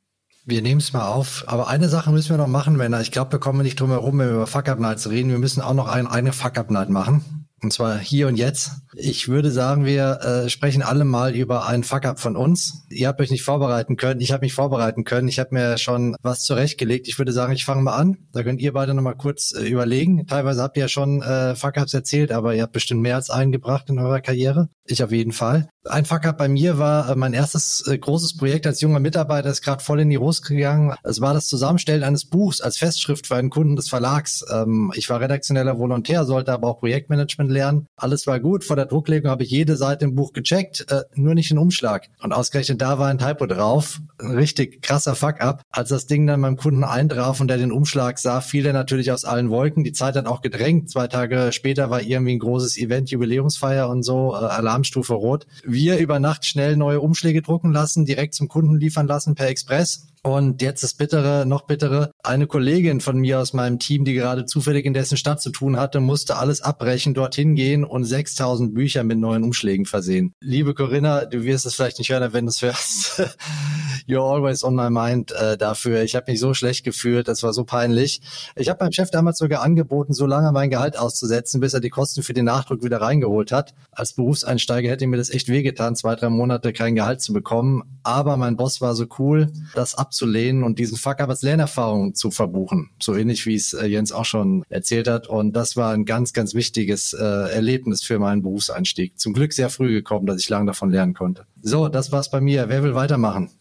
Wir 0.45 0.61
nehmen 0.61 0.79
es 0.81 0.93
mal 0.93 1.07
auf. 1.07 1.43
Aber 1.47 1.67
eine 1.67 1.87
Sache 1.87 2.11
müssen 2.11 2.31
wir 2.31 2.37
noch 2.37 2.47
machen, 2.47 2.75
Männer. 2.75 3.01
Ich 3.01 3.11
glaube, 3.11 3.33
wir 3.33 3.39
kommen 3.39 3.61
nicht 3.61 3.79
drum 3.79 3.91
herum, 3.91 4.17
wenn 4.19 4.27
wir 4.27 4.35
über 4.35 4.47
Fuck-Up-Nights 4.47 5.09
reden. 5.09 5.29
Wir 5.29 5.37
müssen 5.37 5.61
auch 5.61 5.73
noch 5.73 5.87
ein, 5.87 6.07
eine 6.07 6.33
Fuck-Up-Night 6.33 6.89
machen. 6.89 7.40
Und 7.63 7.71
zwar 7.71 7.99
hier 7.99 8.27
und 8.27 8.37
jetzt. 8.37 8.71
Ich 8.95 9.27
würde 9.27 9.51
sagen, 9.51 9.85
wir 9.85 10.19
äh, 10.21 10.49
sprechen 10.49 10.81
alle 10.81 11.05
mal 11.05 11.35
über 11.35 11.67
einen 11.67 11.83
Fuck-up 11.83 12.19
von 12.19 12.35
uns. 12.35 12.85
Ihr 12.89 13.07
habt 13.07 13.21
euch 13.21 13.29
nicht 13.29 13.43
vorbereiten 13.43 13.97
können. 13.97 14.19
Ich 14.19 14.31
habe 14.31 14.45
mich 14.45 14.53
vorbereiten 14.53 15.03
können. 15.03 15.27
Ich 15.27 15.37
habe 15.37 15.53
mir 15.53 15.77
schon 15.77 16.15
was 16.23 16.43
zurechtgelegt. 16.43 17.07
Ich 17.07 17.19
würde 17.19 17.31
sagen, 17.31 17.53
ich 17.53 17.63
fange 17.63 17.83
mal 17.83 17.95
an. 17.95 18.17
Da 18.31 18.41
könnt 18.41 18.61
ihr 18.61 18.73
beide 18.73 18.95
nochmal 18.95 19.15
kurz 19.15 19.53
äh, 19.53 19.67
überlegen. 19.67 20.25
Teilweise 20.25 20.63
habt 20.63 20.75
ihr 20.75 20.81
ja 20.81 20.87
schon 20.87 21.21
äh, 21.21 21.55
Fuck-ups 21.55 21.93
erzählt, 21.93 22.31
aber 22.31 22.55
ihr 22.55 22.63
habt 22.63 22.73
bestimmt 22.73 23.01
mehr 23.01 23.15
als 23.15 23.29
einen 23.29 23.51
gebracht 23.51 23.89
in 23.89 23.99
eurer 23.99 24.21
Karriere. 24.21 24.69
Ich 24.85 25.03
auf 25.03 25.11
jeden 25.11 25.31
Fall. 25.31 25.69
Ein 25.89 26.05
Fuck-up 26.05 26.37
bei 26.37 26.47
mir 26.47 26.77
war 26.77 27.09
äh, 27.09 27.15
mein 27.15 27.33
erstes 27.33 27.87
äh, 27.87 27.97
großes 27.97 28.37
Projekt 28.37 28.67
als 28.67 28.81
junger 28.81 28.99
Mitarbeiter, 28.99 29.49
ist 29.49 29.63
gerade 29.63 29.83
voll 29.83 29.99
in 30.01 30.11
die 30.11 30.15
Rust 30.15 30.45
gegangen. 30.45 30.93
Es 31.03 31.21
war 31.21 31.33
das 31.33 31.47
Zusammenstellen 31.47 32.03
eines 32.03 32.25
Buchs 32.25 32.61
als 32.61 32.77
Festschrift 32.77 33.25
für 33.25 33.35
einen 33.35 33.49
Kunden 33.49 33.75
des 33.75 33.89
Verlags. 33.89 34.45
Ähm, 34.53 34.91
ich 34.95 35.09
war 35.09 35.19
redaktioneller 35.19 35.79
Volontär, 35.79 36.25
sollte 36.25 36.53
aber 36.53 36.67
auch 36.67 36.79
Projektmanagement 36.79 37.49
lernen. 37.49 37.87
Alles 37.95 38.27
war 38.27 38.39
gut. 38.39 38.63
Vor 38.63 38.75
der 38.75 38.85
Drucklegung 38.85 39.31
habe 39.31 39.41
ich 39.41 39.49
jede 39.49 39.75
Seite 39.75 40.05
im 40.05 40.13
Buch 40.13 40.33
gecheckt, 40.33 40.85
äh, 40.91 41.01
nur 41.15 41.33
nicht 41.33 41.49
den 41.49 41.57
Umschlag. 41.57 42.09
Und 42.21 42.31
ausgerechnet 42.31 42.79
da 42.79 42.99
war 42.99 43.07
ein 43.07 43.17
Typo 43.17 43.47
drauf. 43.47 44.01
Ein 44.19 44.35
richtig 44.35 44.83
krasser 44.83 45.15
Fuck-up. 45.15 45.63
Als 45.71 45.89
das 45.89 46.05
Ding 46.05 46.27
dann 46.27 46.43
beim 46.43 46.57
Kunden 46.57 46.83
eintraf 46.83 47.41
und 47.41 47.47
der 47.47 47.57
den 47.57 47.71
Umschlag 47.71 48.19
sah, 48.19 48.41
fiel 48.41 48.67
er 48.67 48.73
natürlich 48.73 49.11
aus 49.11 49.25
allen 49.25 49.49
Wolken. 49.49 49.83
Die 49.83 49.93
Zeit 49.93 50.15
hat 50.15 50.27
auch 50.27 50.41
gedrängt. 50.41 50.91
Zwei 50.91 51.07
Tage 51.07 51.51
später 51.51 51.89
war 51.89 52.03
irgendwie 52.03 52.33
ein 52.33 52.39
großes 52.39 52.77
Event, 52.77 53.09
Jubiläumsfeier 53.09 53.89
und 53.89 54.03
so, 54.03 54.33
äh, 54.35 54.45
Alarmstufe 54.45 55.15
rot. 55.15 55.47
Wir 55.71 55.97
über 55.99 56.19
Nacht 56.19 56.45
schnell 56.45 56.75
neue 56.75 56.99
Umschläge 56.99 57.41
drucken 57.41 57.71
lassen, 57.71 58.05
direkt 58.05 58.33
zum 58.33 58.47
Kunden 58.47 58.75
liefern 58.75 59.07
lassen 59.07 59.35
per 59.35 59.47
Express 59.47 60.07
und 60.23 60.61
jetzt 60.61 60.83
das 60.83 60.93
Bittere, 60.93 61.45
noch 61.47 61.65
bittere. 61.65 62.11
Eine 62.23 62.45
Kollegin 62.45 63.01
von 63.01 63.17
mir 63.17 63.39
aus 63.39 63.53
meinem 63.53 63.79
Team, 63.79 64.05
die 64.05 64.13
gerade 64.13 64.45
zufällig 64.45 64.85
in 64.85 64.93
dessen 64.93 65.17
Stadt 65.17 65.41
zu 65.41 65.49
tun 65.49 65.77
hatte, 65.77 65.99
musste 65.99 66.37
alles 66.37 66.61
abbrechen, 66.61 67.13
dorthin 67.13 67.55
gehen 67.55 67.83
und 67.83 68.03
6000 68.03 68.73
Bücher 68.73 69.03
mit 69.03 69.17
neuen 69.17 69.43
Umschlägen 69.43 69.85
versehen. 69.85 70.33
Liebe 70.39 70.75
Corinna, 70.75 71.25
du 71.25 71.43
wirst 71.43 71.65
es 71.65 71.75
vielleicht 71.75 71.97
nicht 71.97 72.11
hören, 72.11 72.33
wenn 72.33 72.45
du 72.45 72.49
es 72.49 72.61
hörst. 72.61 73.21
You're 74.07 74.21
always 74.21 74.63
on 74.63 74.75
my 74.75 74.89
mind 74.89 75.31
äh, 75.31 75.57
dafür. 75.57 76.03
Ich 76.03 76.15
habe 76.15 76.31
mich 76.31 76.39
so 76.39 76.53
schlecht 76.53 76.83
gefühlt, 76.83 77.27
das 77.27 77.43
war 77.43 77.53
so 77.53 77.63
peinlich. 77.63 78.21
Ich 78.55 78.69
habe 78.69 78.83
meinem 78.83 78.91
Chef 78.91 79.09
damals 79.09 79.37
sogar 79.37 79.61
angeboten, 79.61 80.13
so 80.13 80.25
lange 80.25 80.51
mein 80.51 80.69
Gehalt 80.69 80.97
auszusetzen, 80.97 81.61
bis 81.61 81.73
er 81.73 81.79
die 81.79 81.89
Kosten 81.89 82.21
für 82.21 82.33
den 82.33 82.45
Nachdruck 82.45 82.83
wieder 82.83 83.01
reingeholt 83.01 83.51
hat. 83.51 83.73
Als 83.91 84.13
Berufseinsteiger 84.13 84.89
hätte 84.89 85.07
mir 85.07 85.17
das 85.17 85.29
echt 85.29 85.47
wehgetan, 85.47 85.95
zwei, 85.95 86.15
drei 86.15 86.29
Monate 86.29 86.73
kein 86.73 86.95
Gehalt 86.95 87.21
zu 87.21 87.33
bekommen. 87.33 87.83
Aber 88.03 88.37
mein 88.37 88.57
Boss 88.57 88.81
war 88.81 88.95
so 88.95 89.05
cool, 89.19 89.51
das 89.75 89.95
abzulehnen 90.11 90.63
und 90.63 90.77
diesen 90.77 90.97
Fuck-up 90.97 91.29
als 91.29 91.41
Lernerfahrung 91.41 92.13
zu 92.15 92.31
verbuchen. 92.31 92.89
So 93.01 93.15
ähnlich 93.15 93.45
wie 93.45 93.55
es 93.55 93.71
äh, 93.71 93.85
Jens 93.85 94.11
auch 94.11 94.25
schon 94.25 94.63
erzählt 94.67 95.07
hat. 95.07 95.27
Und 95.27 95.53
das 95.55 95.77
war 95.77 95.93
ein 95.93 96.03
ganz, 96.03 96.33
ganz 96.33 96.53
wichtiges 96.53 97.13
äh, 97.13 97.23
Erlebnis 97.23 98.03
für 98.03 98.19
meinen 98.19 98.41
Berufseinstieg. 98.41 99.17
Zum 99.17 99.33
Glück 99.33 99.53
sehr 99.53 99.69
früh 99.69 99.93
gekommen, 99.93 100.25
dass 100.25 100.41
ich 100.41 100.49
lange 100.49 100.65
davon 100.65 100.91
lernen 100.91 101.13
konnte. 101.13 101.45
So, 101.61 101.87
das 101.87 102.11
war's 102.11 102.29
bei 102.29 102.41
mir. 102.41 102.67
Wer 102.67 102.83
will 102.83 102.93
weitermachen? 102.93 103.51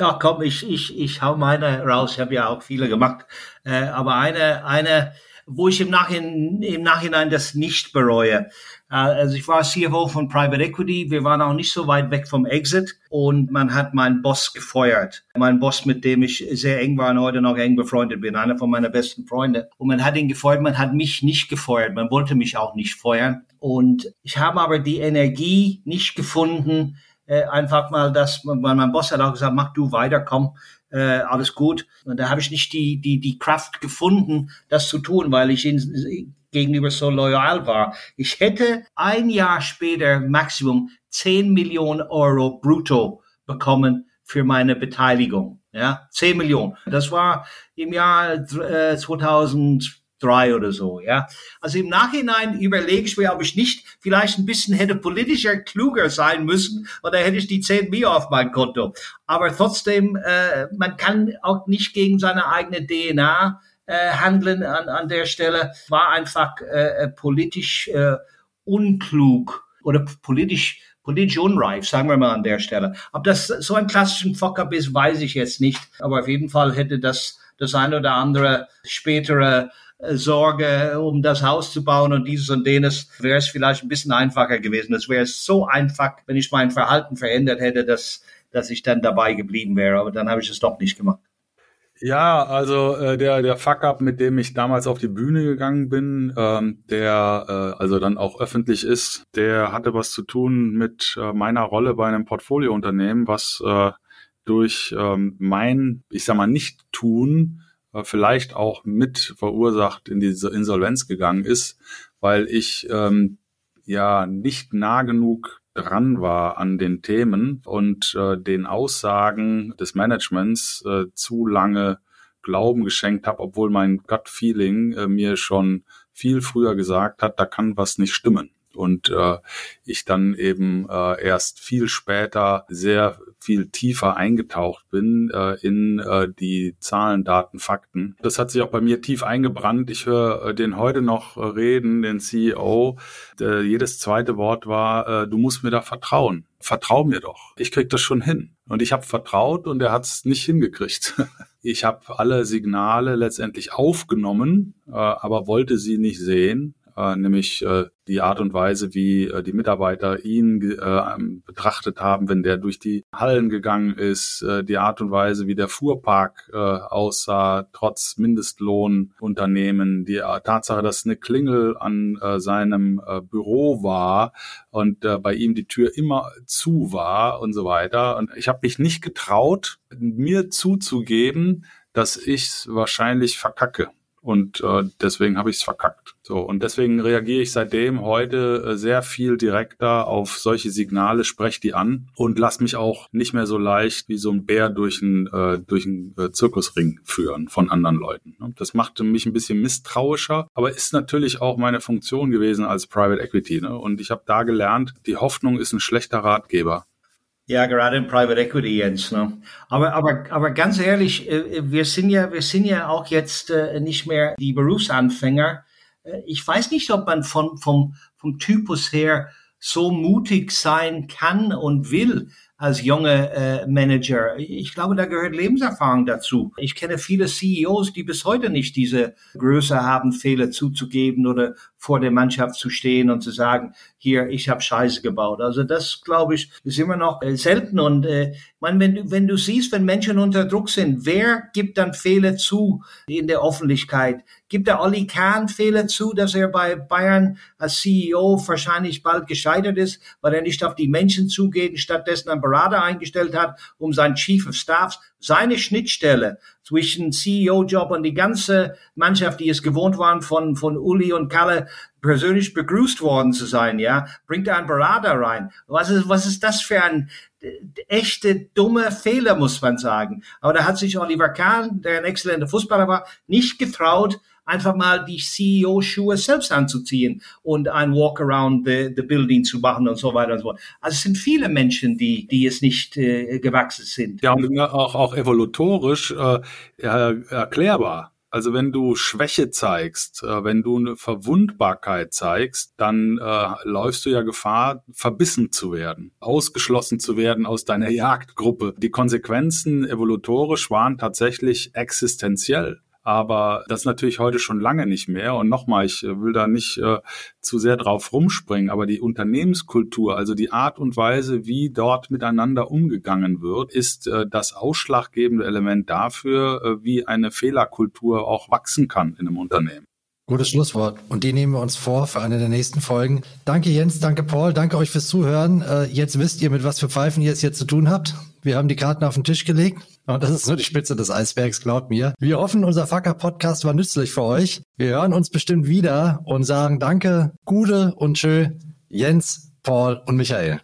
Ja, 0.00 0.18
komm, 0.20 0.40
ich, 0.42 0.68
ich, 0.68 0.98
ich 0.98 1.20
hau 1.20 1.36
meine 1.36 1.82
raus. 1.82 2.12
Ich 2.12 2.20
habe 2.20 2.34
ja 2.34 2.48
auch 2.48 2.62
viele 2.62 2.88
gemacht. 2.88 3.26
Äh, 3.64 3.88
aber 3.88 4.14
eine, 4.14 4.64
eine, 4.64 5.12
wo 5.48 5.68
ich 5.68 5.80
im 5.80 5.90
Nachhinein, 5.90 6.62
im 6.62 6.82
Nachhinein 6.82 7.30
das 7.30 7.54
nicht 7.54 7.92
bereue. 7.92 8.48
Äh, 8.90 8.94
also 8.94 9.34
ich 9.34 9.48
war 9.48 9.62
CFO 9.62 10.06
von 10.08 10.28
Private 10.28 10.62
Equity. 10.62 11.10
Wir 11.10 11.24
waren 11.24 11.40
auch 11.40 11.54
nicht 11.54 11.72
so 11.72 11.86
weit 11.86 12.10
weg 12.10 12.28
vom 12.28 12.46
Exit 12.46 12.98
und 13.10 13.50
man 13.50 13.74
hat 13.74 13.94
meinen 13.94 14.22
Boss 14.22 14.52
gefeuert. 14.52 15.24
Mein 15.36 15.58
Boss, 15.58 15.86
mit 15.86 16.04
dem 16.04 16.22
ich 16.22 16.46
sehr 16.52 16.80
eng 16.80 16.98
war 16.98 17.10
und 17.10 17.20
heute 17.20 17.40
noch 17.40 17.56
eng 17.56 17.76
befreundet 17.76 18.20
bin, 18.20 18.36
einer 18.36 18.58
von 18.58 18.70
meiner 18.70 18.90
besten 18.90 19.26
Freunde. 19.26 19.70
Und 19.78 19.88
man 19.88 20.04
hat 20.04 20.16
ihn 20.16 20.28
gefeuert, 20.28 20.62
man 20.62 20.78
hat 20.78 20.94
mich 20.94 21.22
nicht 21.22 21.48
gefeuert. 21.48 21.94
Man 21.94 22.10
wollte 22.10 22.34
mich 22.34 22.56
auch 22.56 22.74
nicht 22.74 22.94
feuern. 22.94 23.42
Und 23.58 24.12
ich 24.22 24.38
habe 24.38 24.60
aber 24.60 24.78
die 24.78 24.98
Energie 24.98 25.82
nicht 25.84 26.14
gefunden, 26.14 26.96
äh, 27.28 27.44
einfach 27.44 27.90
mal 27.90 28.10
das, 28.10 28.40
weil 28.44 28.74
mein 28.74 28.90
Boss 28.90 29.12
hat 29.12 29.20
auch 29.20 29.32
gesagt, 29.32 29.54
mach 29.54 29.72
du 29.74 29.92
weiter, 29.92 30.20
komm, 30.20 30.56
äh, 30.90 31.20
alles 31.20 31.54
gut. 31.54 31.86
Und 32.04 32.18
da 32.18 32.30
habe 32.30 32.40
ich 32.40 32.50
nicht 32.50 32.72
die, 32.72 33.00
die, 33.00 33.20
die 33.20 33.38
Kraft 33.38 33.80
gefunden, 33.80 34.50
das 34.68 34.88
zu 34.88 34.98
tun, 34.98 35.30
weil 35.30 35.50
ich 35.50 35.66
ihn 35.66 36.34
gegenüber 36.50 36.90
so 36.90 37.10
loyal 37.10 37.66
war. 37.66 37.94
Ich 38.16 38.40
hätte 38.40 38.84
ein 38.94 39.28
Jahr 39.28 39.60
später 39.60 40.20
Maximum 40.20 40.90
10 41.10 41.52
Millionen 41.52 42.00
Euro 42.00 42.58
brutto 42.58 43.22
bekommen 43.46 44.08
für 44.24 44.44
meine 44.44 44.74
Beteiligung. 44.74 45.60
Ja, 45.72 46.08
10 46.10 46.38
Millionen. 46.38 46.76
Das 46.86 47.12
war 47.12 47.46
im 47.74 47.92
Jahr 47.92 48.32
äh, 48.32 48.96
2000 48.96 49.97
drei 50.18 50.54
oder 50.54 50.72
so, 50.72 51.00
ja. 51.00 51.26
Also 51.60 51.78
im 51.78 51.88
Nachhinein 51.88 52.60
überlege 52.60 53.06
ich 53.06 53.16
mir, 53.16 53.32
ob 53.32 53.42
ich 53.42 53.56
nicht 53.56 53.84
vielleicht 54.00 54.38
ein 54.38 54.46
bisschen 54.46 54.74
hätte 54.74 54.96
politischer 54.96 55.56
kluger 55.56 56.10
sein 56.10 56.44
müssen 56.44 56.88
oder 57.02 57.18
hätte 57.18 57.36
ich 57.36 57.46
die 57.46 57.60
10 57.60 57.90
mehr 57.90 58.10
auf 58.10 58.30
mein 58.30 58.52
Konto. 58.52 58.94
Aber 59.26 59.54
trotzdem, 59.54 60.16
äh, 60.16 60.66
man 60.76 60.96
kann 60.96 61.32
auch 61.42 61.66
nicht 61.66 61.94
gegen 61.94 62.18
seine 62.18 62.48
eigene 62.48 62.86
DNA 62.86 63.60
äh, 63.86 64.10
handeln 64.10 64.62
an, 64.62 64.88
an 64.88 65.08
der 65.08 65.26
Stelle. 65.26 65.72
War 65.88 66.10
einfach 66.10 66.60
äh, 66.60 67.08
politisch 67.08 67.88
äh, 67.88 68.16
unklug 68.64 69.66
oder 69.82 70.04
politisch 70.22 70.82
politisch 71.08 71.38
unreif, 71.38 71.88
sagen 71.88 72.10
wir 72.10 72.18
mal 72.18 72.34
an 72.34 72.42
der 72.42 72.58
Stelle. 72.58 72.92
Ob 73.12 73.24
das 73.24 73.46
so 73.46 73.74
ein 73.74 73.86
klassischen 73.86 74.34
Fuck-up 74.34 74.74
ist, 74.74 74.92
weiß 74.92 75.22
ich 75.22 75.32
jetzt 75.32 75.58
nicht. 75.58 75.80
Aber 76.00 76.20
auf 76.20 76.28
jeden 76.28 76.50
Fall 76.50 76.74
hätte 76.74 76.98
das 76.98 77.38
das 77.58 77.74
ein 77.74 77.94
oder 77.94 78.12
andere 78.12 78.68
spätere 78.84 79.70
äh, 79.98 80.14
Sorge, 80.14 81.00
um 81.00 81.22
das 81.22 81.42
Haus 81.42 81.72
zu 81.72 81.84
bauen 81.84 82.12
und 82.12 82.26
dieses 82.26 82.50
und 82.50 82.66
jenes, 82.66 83.08
wäre 83.20 83.38
es 83.38 83.48
vielleicht 83.48 83.82
ein 83.82 83.88
bisschen 83.88 84.12
einfacher 84.12 84.58
gewesen. 84.58 84.94
Es 84.94 85.08
wäre 85.08 85.26
so 85.26 85.66
einfach, 85.66 86.12
wenn 86.26 86.36
ich 86.36 86.50
mein 86.50 86.70
Verhalten 86.70 87.16
verändert 87.16 87.60
hätte, 87.60 87.84
dass 87.84 88.22
dass 88.50 88.70
ich 88.70 88.82
dann 88.82 89.02
dabei 89.02 89.34
geblieben 89.34 89.76
wäre. 89.76 89.98
Aber 89.98 90.10
dann 90.10 90.28
habe 90.28 90.40
ich 90.40 90.50
es 90.50 90.58
doch 90.58 90.78
nicht 90.78 90.96
gemacht. 90.96 91.20
Ja, 92.00 92.44
also 92.44 92.96
äh, 92.96 93.18
der 93.18 93.42
der 93.42 93.56
Fuck-up, 93.56 94.00
mit 94.00 94.20
dem 94.20 94.38
ich 94.38 94.54
damals 94.54 94.86
auf 94.86 94.98
die 94.98 95.08
Bühne 95.08 95.42
gegangen 95.42 95.88
bin, 95.88 96.32
ähm, 96.36 96.84
der 96.88 97.44
äh, 97.48 97.82
also 97.82 97.98
dann 97.98 98.16
auch 98.16 98.40
öffentlich 98.40 98.84
ist, 98.84 99.24
der 99.34 99.72
hatte 99.72 99.94
was 99.94 100.12
zu 100.12 100.22
tun 100.22 100.70
mit 100.70 101.18
äh, 101.20 101.32
meiner 101.32 101.62
Rolle 101.62 101.94
bei 101.94 102.06
einem 102.06 102.24
Portfoliounternehmen, 102.24 103.26
was 103.26 103.60
äh, 103.66 103.90
durch 104.48 104.94
ähm, 104.96 105.36
mein, 105.38 106.04
ich 106.10 106.24
sag 106.24 106.36
mal, 106.36 106.46
Nicht-Tun 106.46 107.62
äh, 107.92 108.04
vielleicht 108.04 108.54
auch 108.54 108.84
mit 108.84 109.34
verursacht 109.36 110.08
in 110.08 110.20
diese 110.20 110.50
Insolvenz 110.50 111.06
gegangen 111.06 111.44
ist, 111.44 111.78
weil 112.20 112.46
ich 112.46 112.88
ähm, 112.90 113.38
ja 113.84 114.26
nicht 114.26 114.72
nah 114.72 115.02
genug 115.02 115.62
dran 115.74 116.20
war 116.20 116.58
an 116.58 116.78
den 116.78 117.02
Themen 117.02 117.62
und 117.64 118.14
äh, 118.18 118.36
den 118.36 118.66
Aussagen 118.66 119.74
des 119.78 119.94
Managements 119.94 120.82
äh, 120.86 121.04
zu 121.14 121.46
lange 121.46 121.98
Glauben 122.42 122.84
geschenkt 122.84 123.26
habe, 123.26 123.40
obwohl 123.40 123.70
mein 123.70 123.98
Gut 123.98 124.28
Feeling 124.28 124.92
äh, 124.92 125.06
mir 125.06 125.36
schon 125.36 125.84
viel 126.12 126.40
früher 126.40 126.74
gesagt 126.74 127.22
hat, 127.22 127.38
da 127.38 127.46
kann 127.46 127.76
was 127.76 127.98
nicht 127.98 128.14
stimmen 128.14 128.50
und 128.78 129.10
äh, 129.10 129.36
ich 129.84 130.04
dann 130.04 130.34
eben 130.34 130.88
äh, 130.88 131.22
erst 131.22 131.60
viel 131.60 131.88
später 131.88 132.64
sehr 132.68 133.18
viel 133.40 133.68
tiefer 133.68 134.16
eingetaucht 134.16 134.88
bin 134.90 135.30
äh, 135.32 135.54
in 135.60 135.98
äh, 135.98 136.28
die 136.28 136.76
Zahlen, 136.80 137.24
Daten, 137.24 137.58
Fakten. 137.58 138.16
Das 138.22 138.38
hat 138.38 138.50
sich 138.50 138.62
auch 138.62 138.70
bei 138.70 138.80
mir 138.80 139.00
tief 139.00 139.22
eingebrannt. 139.22 139.90
Ich 139.90 140.06
höre 140.06 140.46
äh, 140.46 140.54
den 140.54 140.76
heute 140.76 141.02
noch 141.02 141.36
äh, 141.36 141.44
reden, 141.44 142.02
den 142.02 142.20
CEO. 142.20 142.98
Äh, 143.40 143.62
jedes 143.62 143.98
zweite 143.98 144.36
Wort 144.36 144.66
war, 144.66 145.24
äh, 145.24 145.28
du 145.28 145.38
musst 145.38 145.62
mir 145.62 145.70
da 145.70 145.82
vertrauen. 145.82 146.46
Vertrau 146.60 147.04
mir 147.04 147.20
doch. 147.20 147.54
Ich 147.56 147.70
krieg 147.70 147.88
das 147.90 148.00
schon 148.00 148.20
hin. 148.20 148.56
Und 148.68 148.82
ich 148.82 148.92
habe 148.92 149.04
vertraut 149.04 149.66
und 149.66 149.80
er 149.80 149.92
hat 149.92 150.04
es 150.04 150.24
nicht 150.24 150.44
hingekriegt. 150.44 151.14
Ich 151.60 151.82
habe 151.82 152.18
alle 152.18 152.44
Signale 152.44 153.16
letztendlich 153.16 153.72
aufgenommen, 153.72 154.74
äh, 154.86 154.92
aber 154.92 155.48
wollte 155.48 155.76
sie 155.76 155.98
nicht 155.98 156.20
sehen 156.20 156.76
äh, 156.98 157.16
nämlich 157.16 157.64
äh, 157.64 157.84
die 158.08 158.20
Art 158.20 158.40
und 158.40 158.52
Weise, 158.52 158.94
wie 158.94 159.26
äh, 159.26 159.42
die 159.42 159.52
Mitarbeiter 159.52 160.24
ihn 160.24 160.60
äh, 160.62 161.02
betrachtet 161.46 162.00
haben, 162.00 162.28
wenn 162.28 162.42
der 162.42 162.56
durch 162.56 162.78
die 162.78 163.04
Hallen 163.14 163.48
gegangen 163.48 163.96
ist, 163.96 164.42
äh, 164.42 164.64
die 164.64 164.78
Art 164.78 165.00
und 165.00 165.10
Weise, 165.10 165.46
wie 165.46 165.54
der 165.54 165.68
Fuhrpark 165.68 166.50
äh, 166.52 166.56
aussah, 166.56 167.68
trotz 167.72 168.16
Mindestlohnunternehmen, 168.16 170.04
die 170.04 170.16
äh, 170.16 170.40
Tatsache, 170.40 170.82
dass 170.82 171.04
eine 171.04 171.16
Klingel 171.16 171.76
an 171.78 172.18
äh, 172.20 172.40
seinem 172.40 173.00
äh, 173.06 173.20
Büro 173.20 173.82
war 173.82 174.32
und 174.70 175.04
äh, 175.04 175.18
bei 175.18 175.34
ihm 175.34 175.54
die 175.54 175.66
Tür 175.66 175.96
immer 175.96 176.32
zu 176.46 176.92
war 176.92 177.40
und 177.40 177.52
so 177.52 177.64
weiter. 177.64 178.16
Und 178.16 178.30
ich 178.36 178.48
habe 178.48 178.60
mich 178.62 178.78
nicht 178.78 179.02
getraut, 179.02 179.78
mir 179.96 180.50
zuzugeben, 180.50 181.64
dass 181.92 182.16
ich 182.16 182.66
wahrscheinlich 182.66 183.38
verkacke. 183.38 183.90
Und 184.28 184.60
äh, 184.60 184.82
deswegen 185.00 185.38
habe 185.38 185.48
ich 185.48 185.56
es 185.56 185.62
verkackt. 185.62 186.14
So, 186.20 186.40
und 186.40 186.62
deswegen 186.62 187.00
reagiere 187.00 187.40
ich 187.40 187.50
seitdem 187.50 188.02
heute 188.02 188.62
äh, 188.62 188.76
sehr 188.76 189.00
viel 189.00 189.38
direkter 189.38 190.06
auf 190.06 190.36
solche 190.36 190.70
Signale, 190.70 191.24
spreche 191.24 191.62
die 191.62 191.72
an 191.72 192.10
und 192.14 192.38
lass 192.38 192.60
mich 192.60 192.76
auch 192.76 193.08
nicht 193.10 193.32
mehr 193.32 193.46
so 193.46 193.56
leicht 193.56 194.10
wie 194.10 194.18
so 194.18 194.30
ein 194.30 194.44
Bär 194.44 194.68
durch 194.68 195.00
einen, 195.02 195.28
äh, 195.28 195.58
durch 195.66 195.86
einen 195.86 196.14
äh, 196.18 196.30
Zirkusring 196.30 197.00
führen 197.04 197.48
von 197.48 197.70
anderen 197.70 197.96
Leuten. 197.96 198.36
Ne? 198.38 198.52
Das 198.58 198.74
machte 198.74 199.02
mich 199.02 199.24
ein 199.24 199.32
bisschen 199.32 199.62
misstrauischer, 199.62 200.46
aber 200.52 200.72
ist 200.72 200.92
natürlich 200.92 201.40
auch 201.40 201.56
meine 201.56 201.80
Funktion 201.80 202.30
gewesen 202.30 202.66
als 202.66 202.86
Private 202.86 203.22
Equity. 203.22 203.62
Ne? 203.62 203.78
Und 203.78 203.98
ich 203.98 204.10
habe 204.10 204.24
da 204.26 204.42
gelernt, 204.42 204.92
die 205.06 205.16
Hoffnung 205.16 205.58
ist 205.58 205.72
ein 205.72 205.80
schlechter 205.80 206.18
Ratgeber. 206.18 206.84
Ja, 207.48 207.64
gerade 207.64 207.96
in 207.96 208.06
Private 208.06 208.38
Equity, 208.38 208.76
Jens. 208.76 209.10
Ne? 209.10 209.40
Aber, 209.70 209.94
aber, 209.94 210.26
aber 210.28 210.50
ganz 210.50 210.78
ehrlich, 210.78 211.30
äh, 211.30 211.70
wir 211.70 211.86
sind 211.86 212.10
ja, 212.10 212.30
wir 212.30 212.42
sind 212.42 212.66
ja 212.66 212.88
auch 212.88 213.06
jetzt 213.06 213.48
äh, 213.48 213.80
nicht 213.80 214.06
mehr 214.06 214.36
die 214.38 214.52
Berufsanfänger. 214.52 215.64
Äh, 216.02 216.20
ich 216.26 216.46
weiß 216.46 216.70
nicht, 216.72 216.90
ob 216.90 217.06
man 217.06 217.22
von, 217.22 217.56
vom, 217.56 217.94
vom 218.18 218.38
Typus 218.38 218.92
her 218.92 219.30
so 219.58 219.90
mutig 219.90 220.52
sein 220.52 221.06
kann 221.06 221.54
und 221.54 221.90
will, 221.90 222.28
als 222.58 222.82
junge 222.82 223.30
äh, 223.30 223.66
Manager. 223.68 224.36
Ich 224.36 224.74
glaube, 224.74 224.96
da 224.96 225.06
gehört 225.06 225.34
Lebenserfahrung 225.34 226.06
dazu. 226.06 226.52
Ich 226.56 226.74
kenne 226.74 226.98
viele 226.98 227.26
CEOs, 227.26 227.92
die 227.92 228.02
bis 228.02 228.24
heute 228.24 228.50
nicht 228.50 228.74
diese 228.74 229.14
Größe 229.34 229.80
haben, 229.80 230.12
Fehler 230.12 230.50
zuzugeben 230.50 231.28
oder 231.28 231.54
vor 231.76 232.00
der 232.00 232.10
Mannschaft 232.10 232.56
zu 232.56 232.68
stehen 232.68 233.10
und 233.10 233.22
zu 233.22 233.30
sagen, 233.30 233.74
hier, 233.96 234.28
ich 234.28 234.48
habe 234.48 234.60
Scheiße 234.60 235.02
gebaut. 235.02 235.40
Also 235.40 235.62
das, 235.62 236.02
glaube 236.04 236.34
ich, 236.34 236.50
ist 236.64 236.80
immer 236.80 236.96
noch 236.96 237.22
äh, 237.22 237.36
selten. 237.36 237.78
Und 237.78 238.04
äh, 238.04 238.34
man, 238.60 238.80
wenn, 238.80 238.94
du, 238.94 239.10
wenn 239.10 239.26
du 239.26 239.36
siehst, 239.36 239.72
wenn 239.72 239.84
Menschen 239.84 240.18
unter 240.18 240.44
Druck 240.44 240.68
sind, 240.70 241.06
wer 241.06 241.44
gibt 241.52 241.78
dann 241.78 241.94
Fehler 241.94 242.36
zu 242.36 242.82
in 243.06 243.26
der 243.26 243.42
Öffentlichkeit? 243.42 244.24
Gibt 244.48 244.66
der 244.66 244.80
Olli 244.80 245.06
Kahn 245.06 245.48
Fehler 245.48 245.86
zu, 245.86 246.12
dass 246.12 246.34
er 246.34 246.48
bei 246.48 246.74
Bayern 246.74 247.38
als 247.58 247.80
CEO 247.80 248.42
wahrscheinlich 248.46 249.02
bald 249.02 249.26
gescheitert 249.26 249.78
ist, 249.78 250.00
weil 250.20 250.34
er 250.34 250.42
nicht 250.42 250.64
auf 250.64 250.74
die 250.74 250.88
Menschen 250.88 251.28
zugeht 251.28 251.78
stattdessen 251.78 252.30
einen 252.30 252.40
Berater 252.40 252.82
eingestellt 252.82 253.36
hat, 253.36 253.58
um 253.78 253.92
sein 253.92 254.14
Chief 254.14 254.46
of 254.46 254.54
Staff, 254.54 254.98
seine 255.20 255.58
Schnittstelle 255.58 256.38
zwischen 256.62 257.12
CEO-Job 257.12 257.90
und 257.90 258.02
die 258.02 258.14
ganze 258.14 258.76
Mannschaft, 258.94 259.40
die 259.40 259.48
es 259.48 259.62
gewohnt 259.62 259.98
waren, 259.98 260.22
von, 260.22 260.54
von 260.54 260.76
Uli 260.76 261.12
und 261.12 261.28
Kalle 261.28 261.68
persönlich 262.00 262.54
begrüßt 262.54 263.00
worden 263.00 263.32
zu 263.32 263.46
sein, 263.46 263.78
ja, 263.78 264.06
bringt 264.26 264.48
einen 264.48 264.66
Berater 264.66 265.14
rein. 265.14 265.50
Was 265.66 265.90
ist, 265.90 266.08
was 266.08 266.26
ist 266.26 266.44
das 266.44 266.60
für 266.60 266.82
ein 266.82 267.10
äh, 267.40 267.50
echte 267.88 268.48
dumme 268.54 268.92
Fehler, 268.92 269.34
muss 269.34 269.60
man 269.62 269.78
sagen. 269.78 270.22
Aber 270.40 270.52
da 270.52 270.64
hat 270.64 270.78
sich 270.78 270.98
Oliver 270.98 271.30
Kahn, 271.30 271.80
der 271.82 271.98
ein 271.98 272.04
exzellenter 272.04 272.48
Fußballer 272.48 272.88
war, 272.88 273.06
nicht 273.26 273.58
getraut, 273.58 274.20
einfach 274.48 274.74
mal 274.74 275.04
die 275.04 275.18
CEO-Schuhe 275.18 276.16
selbst 276.16 276.50
anzuziehen 276.50 277.22
und 277.42 277.68
ein 277.68 277.92
Walk 277.92 278.20
around 278.20 278.66
the, 278.66 278.90
the 278.96 279.02
building 279.02 279.44
zu 279.44 279.60
machen 279.60 279.86
und 279.86 279.96
so 279.96 280.14
weiter 280.14 280.32
und 280.32 280.38
so 280.38 280.44
fort. 280.44 280.60
Also 280.80 280.94
es 280.94 281.02
sind 281.02 281.18
viele 281.18 281.48
Menschen, 281.48 281.98
die, 281.98 282.26
die 282.26 282.46
es 282.46 282.62
nicht 282.62 282.96
äh, 282.96 283.38
gewachsen 283.38 283.84
sind. 283.84 284.22
Ja, 284.22 284.32
und 284.32 284.58
auch, 284.58 284.94
auch 284.94 285.14
evolutorisch 285.14 286.12
äh, 286.12 286.40
erklärbar. 286.78 288.12
Also 288.30 288.52
wenn 288.52 288.72
du 288.72 288.94
Schwäche 288.94 289.50
zeigst, 289.50 290.22
äh, 290.22 290.44
wenn 290.44 290.62
du 290.62 290.76
eine 290.76 290.96
Verwundbarkeit 290.96 292.12
zeigst, 292.12 292.74
dann 292.76 293.18
äh, 293.18 293.48
läufst 293.64 294.04
du 294.04 294.10
ja 294.10 294.20
Gefahr, 294.20 294.84
verbissen 294.92 295.50
zu 295.50 295.72
werden, 295.72 296.12
ausgeschlossen 296.20 297.00
zu 297.00 297.16
werden 297.16 297.46
aus 297.46 297.64
deiner 297.64 297.88
Jagdgruppe. 297.88 298.74
Die 298.76 298.90
Konsequenzen 298.90 299.88
evolutorisch 299.88 300.70
waren 300.70 300.98
tatsächlich 300.98 301.74
existenziell. 301.74 302.80
Aber 303.08 303.64
das 303.68 303.86
natürlich 303.86 304.18
heute 304.18 304.38
schon 304.38 304.60
lange 304.60 304.84
nicht 304.84 305.08
mehr. 305.08 305.34
Und 305.34 305.48
nochmal, 305.48 305.86
ich 305.86 306.04
äh, 306.04 306.20
will 306.20 306.34
da 306.34 306.46
nicht 306.46 306.76
äh, 306.76 306.98
zu 307.40 307.58
sehr 307.58 307.78
drauf 307.78 308.12
rumspringen, 308.12 308.68
aber 308.68 308.84
die 308.84 309.00
Unternehmenskultur, 309.00 310.14
also 310.14 310.34
die 310.34 310.52
Art 310.52 310.78
und 310.78 310.94
Weise, 310.98 311.46
wie 311.46 311.70
dort 311.70 312.10
miteinander 312.10 312.70
umgegangen 312.70 313.40
wird, 313.40 313.72
ist 313.72 314.08
äh, 314.08 314.26
das 314.28 314.52
ausschlaggebende 314.52 315.46
Element 315.46 315.88
dafür, 315.88 316.62
äh, 316.62 316.84
wie 316.84 317.06
eine 317.06 317.30
Fehlerkultur 317.30 318.28
auch 318.28 318.50
wachsen 318.50 318.88
kann 318.88 319.16
in 319.18 319.26
einem 319.26 319.38
Unternehmen. 319.38 319.86
Gutes 320.26 320.50
Schlusswort. 320.50 320.98
Und 321.08 321.24
die 321.24 321.32
nehmen 321.32 321.54
wir 321.54 321.62
uns 321.62 321.76
vor 321.76 322.06
für 322.08 322.20
eine 322.20 322.38
der 322.38 322.50
nächsten 322.50 322.82
Folgen. 322.82 323.22
Danke 323.46 323.70
Jens, 323.70 324.00
danke 324.00 324.22
Paul, 324.22 324.52
danke 324.52 324.76
euch 324.76 324.90
fürs 324.90 325.08
Zuhören. 325.08 325.62
Äh, 325.62 325.84
jetzt 325.84 326.18
wisst 326.18 326.42
ihr, 326.42 326.50
mit 326.50 326.62
was 326.62 326.78
für 326.78 326.90
Pfeifen 326.90 327.22
ihr 327.22 327.32
es 327.32 327.40
hier 327.40 327.54
zu 327.54 327.64
tun 327.64 327.88
habt. 327.88 328.14
Wir 328.42 328.58
haben 328.58 328.68
die 328.68 328.76
Karten 328.76 329.04
auf 329.04 329.14
den 329.14 329.24
Tisch 329.24 329.46
gelegt. 329.46 329.97
Und 330.08 330.22
das 330.22 330.30
ist 330.30 330.46
nur 330.46 330.56
die 330.56 330.64
Spitze 330.64 330.96
des 330.96 331.10
Eisbergs, 331.10 331.60
glaubt 331.60 331.90
mir. 331.90 332.14
Wir 332.18 332.38
hoffen, 332.38 332.64
unser 332.64 332.86
Facker-Podcast 332.86 333.66
war 333.66 333.74
nützlich 333.74 334.10
für 334.10 334.22
euch. 334.22 334.62
Wir 334.78 334.88
hören 334.88 335.12
uns 335.12 335.28
bestimmt 335.28 335.66
wieder 335.68 336.20
und 336.24 336.44
sagen 336.44 336.80
Danke, 336.80 337.32
Gute 337.44 337.94
und 337.94 338.14
Tschö, 338.16 338.46
Jens, 338.88 339.52
Paul 339.62 340.00
und 340.06 340.16
Michael. 340.16 340.62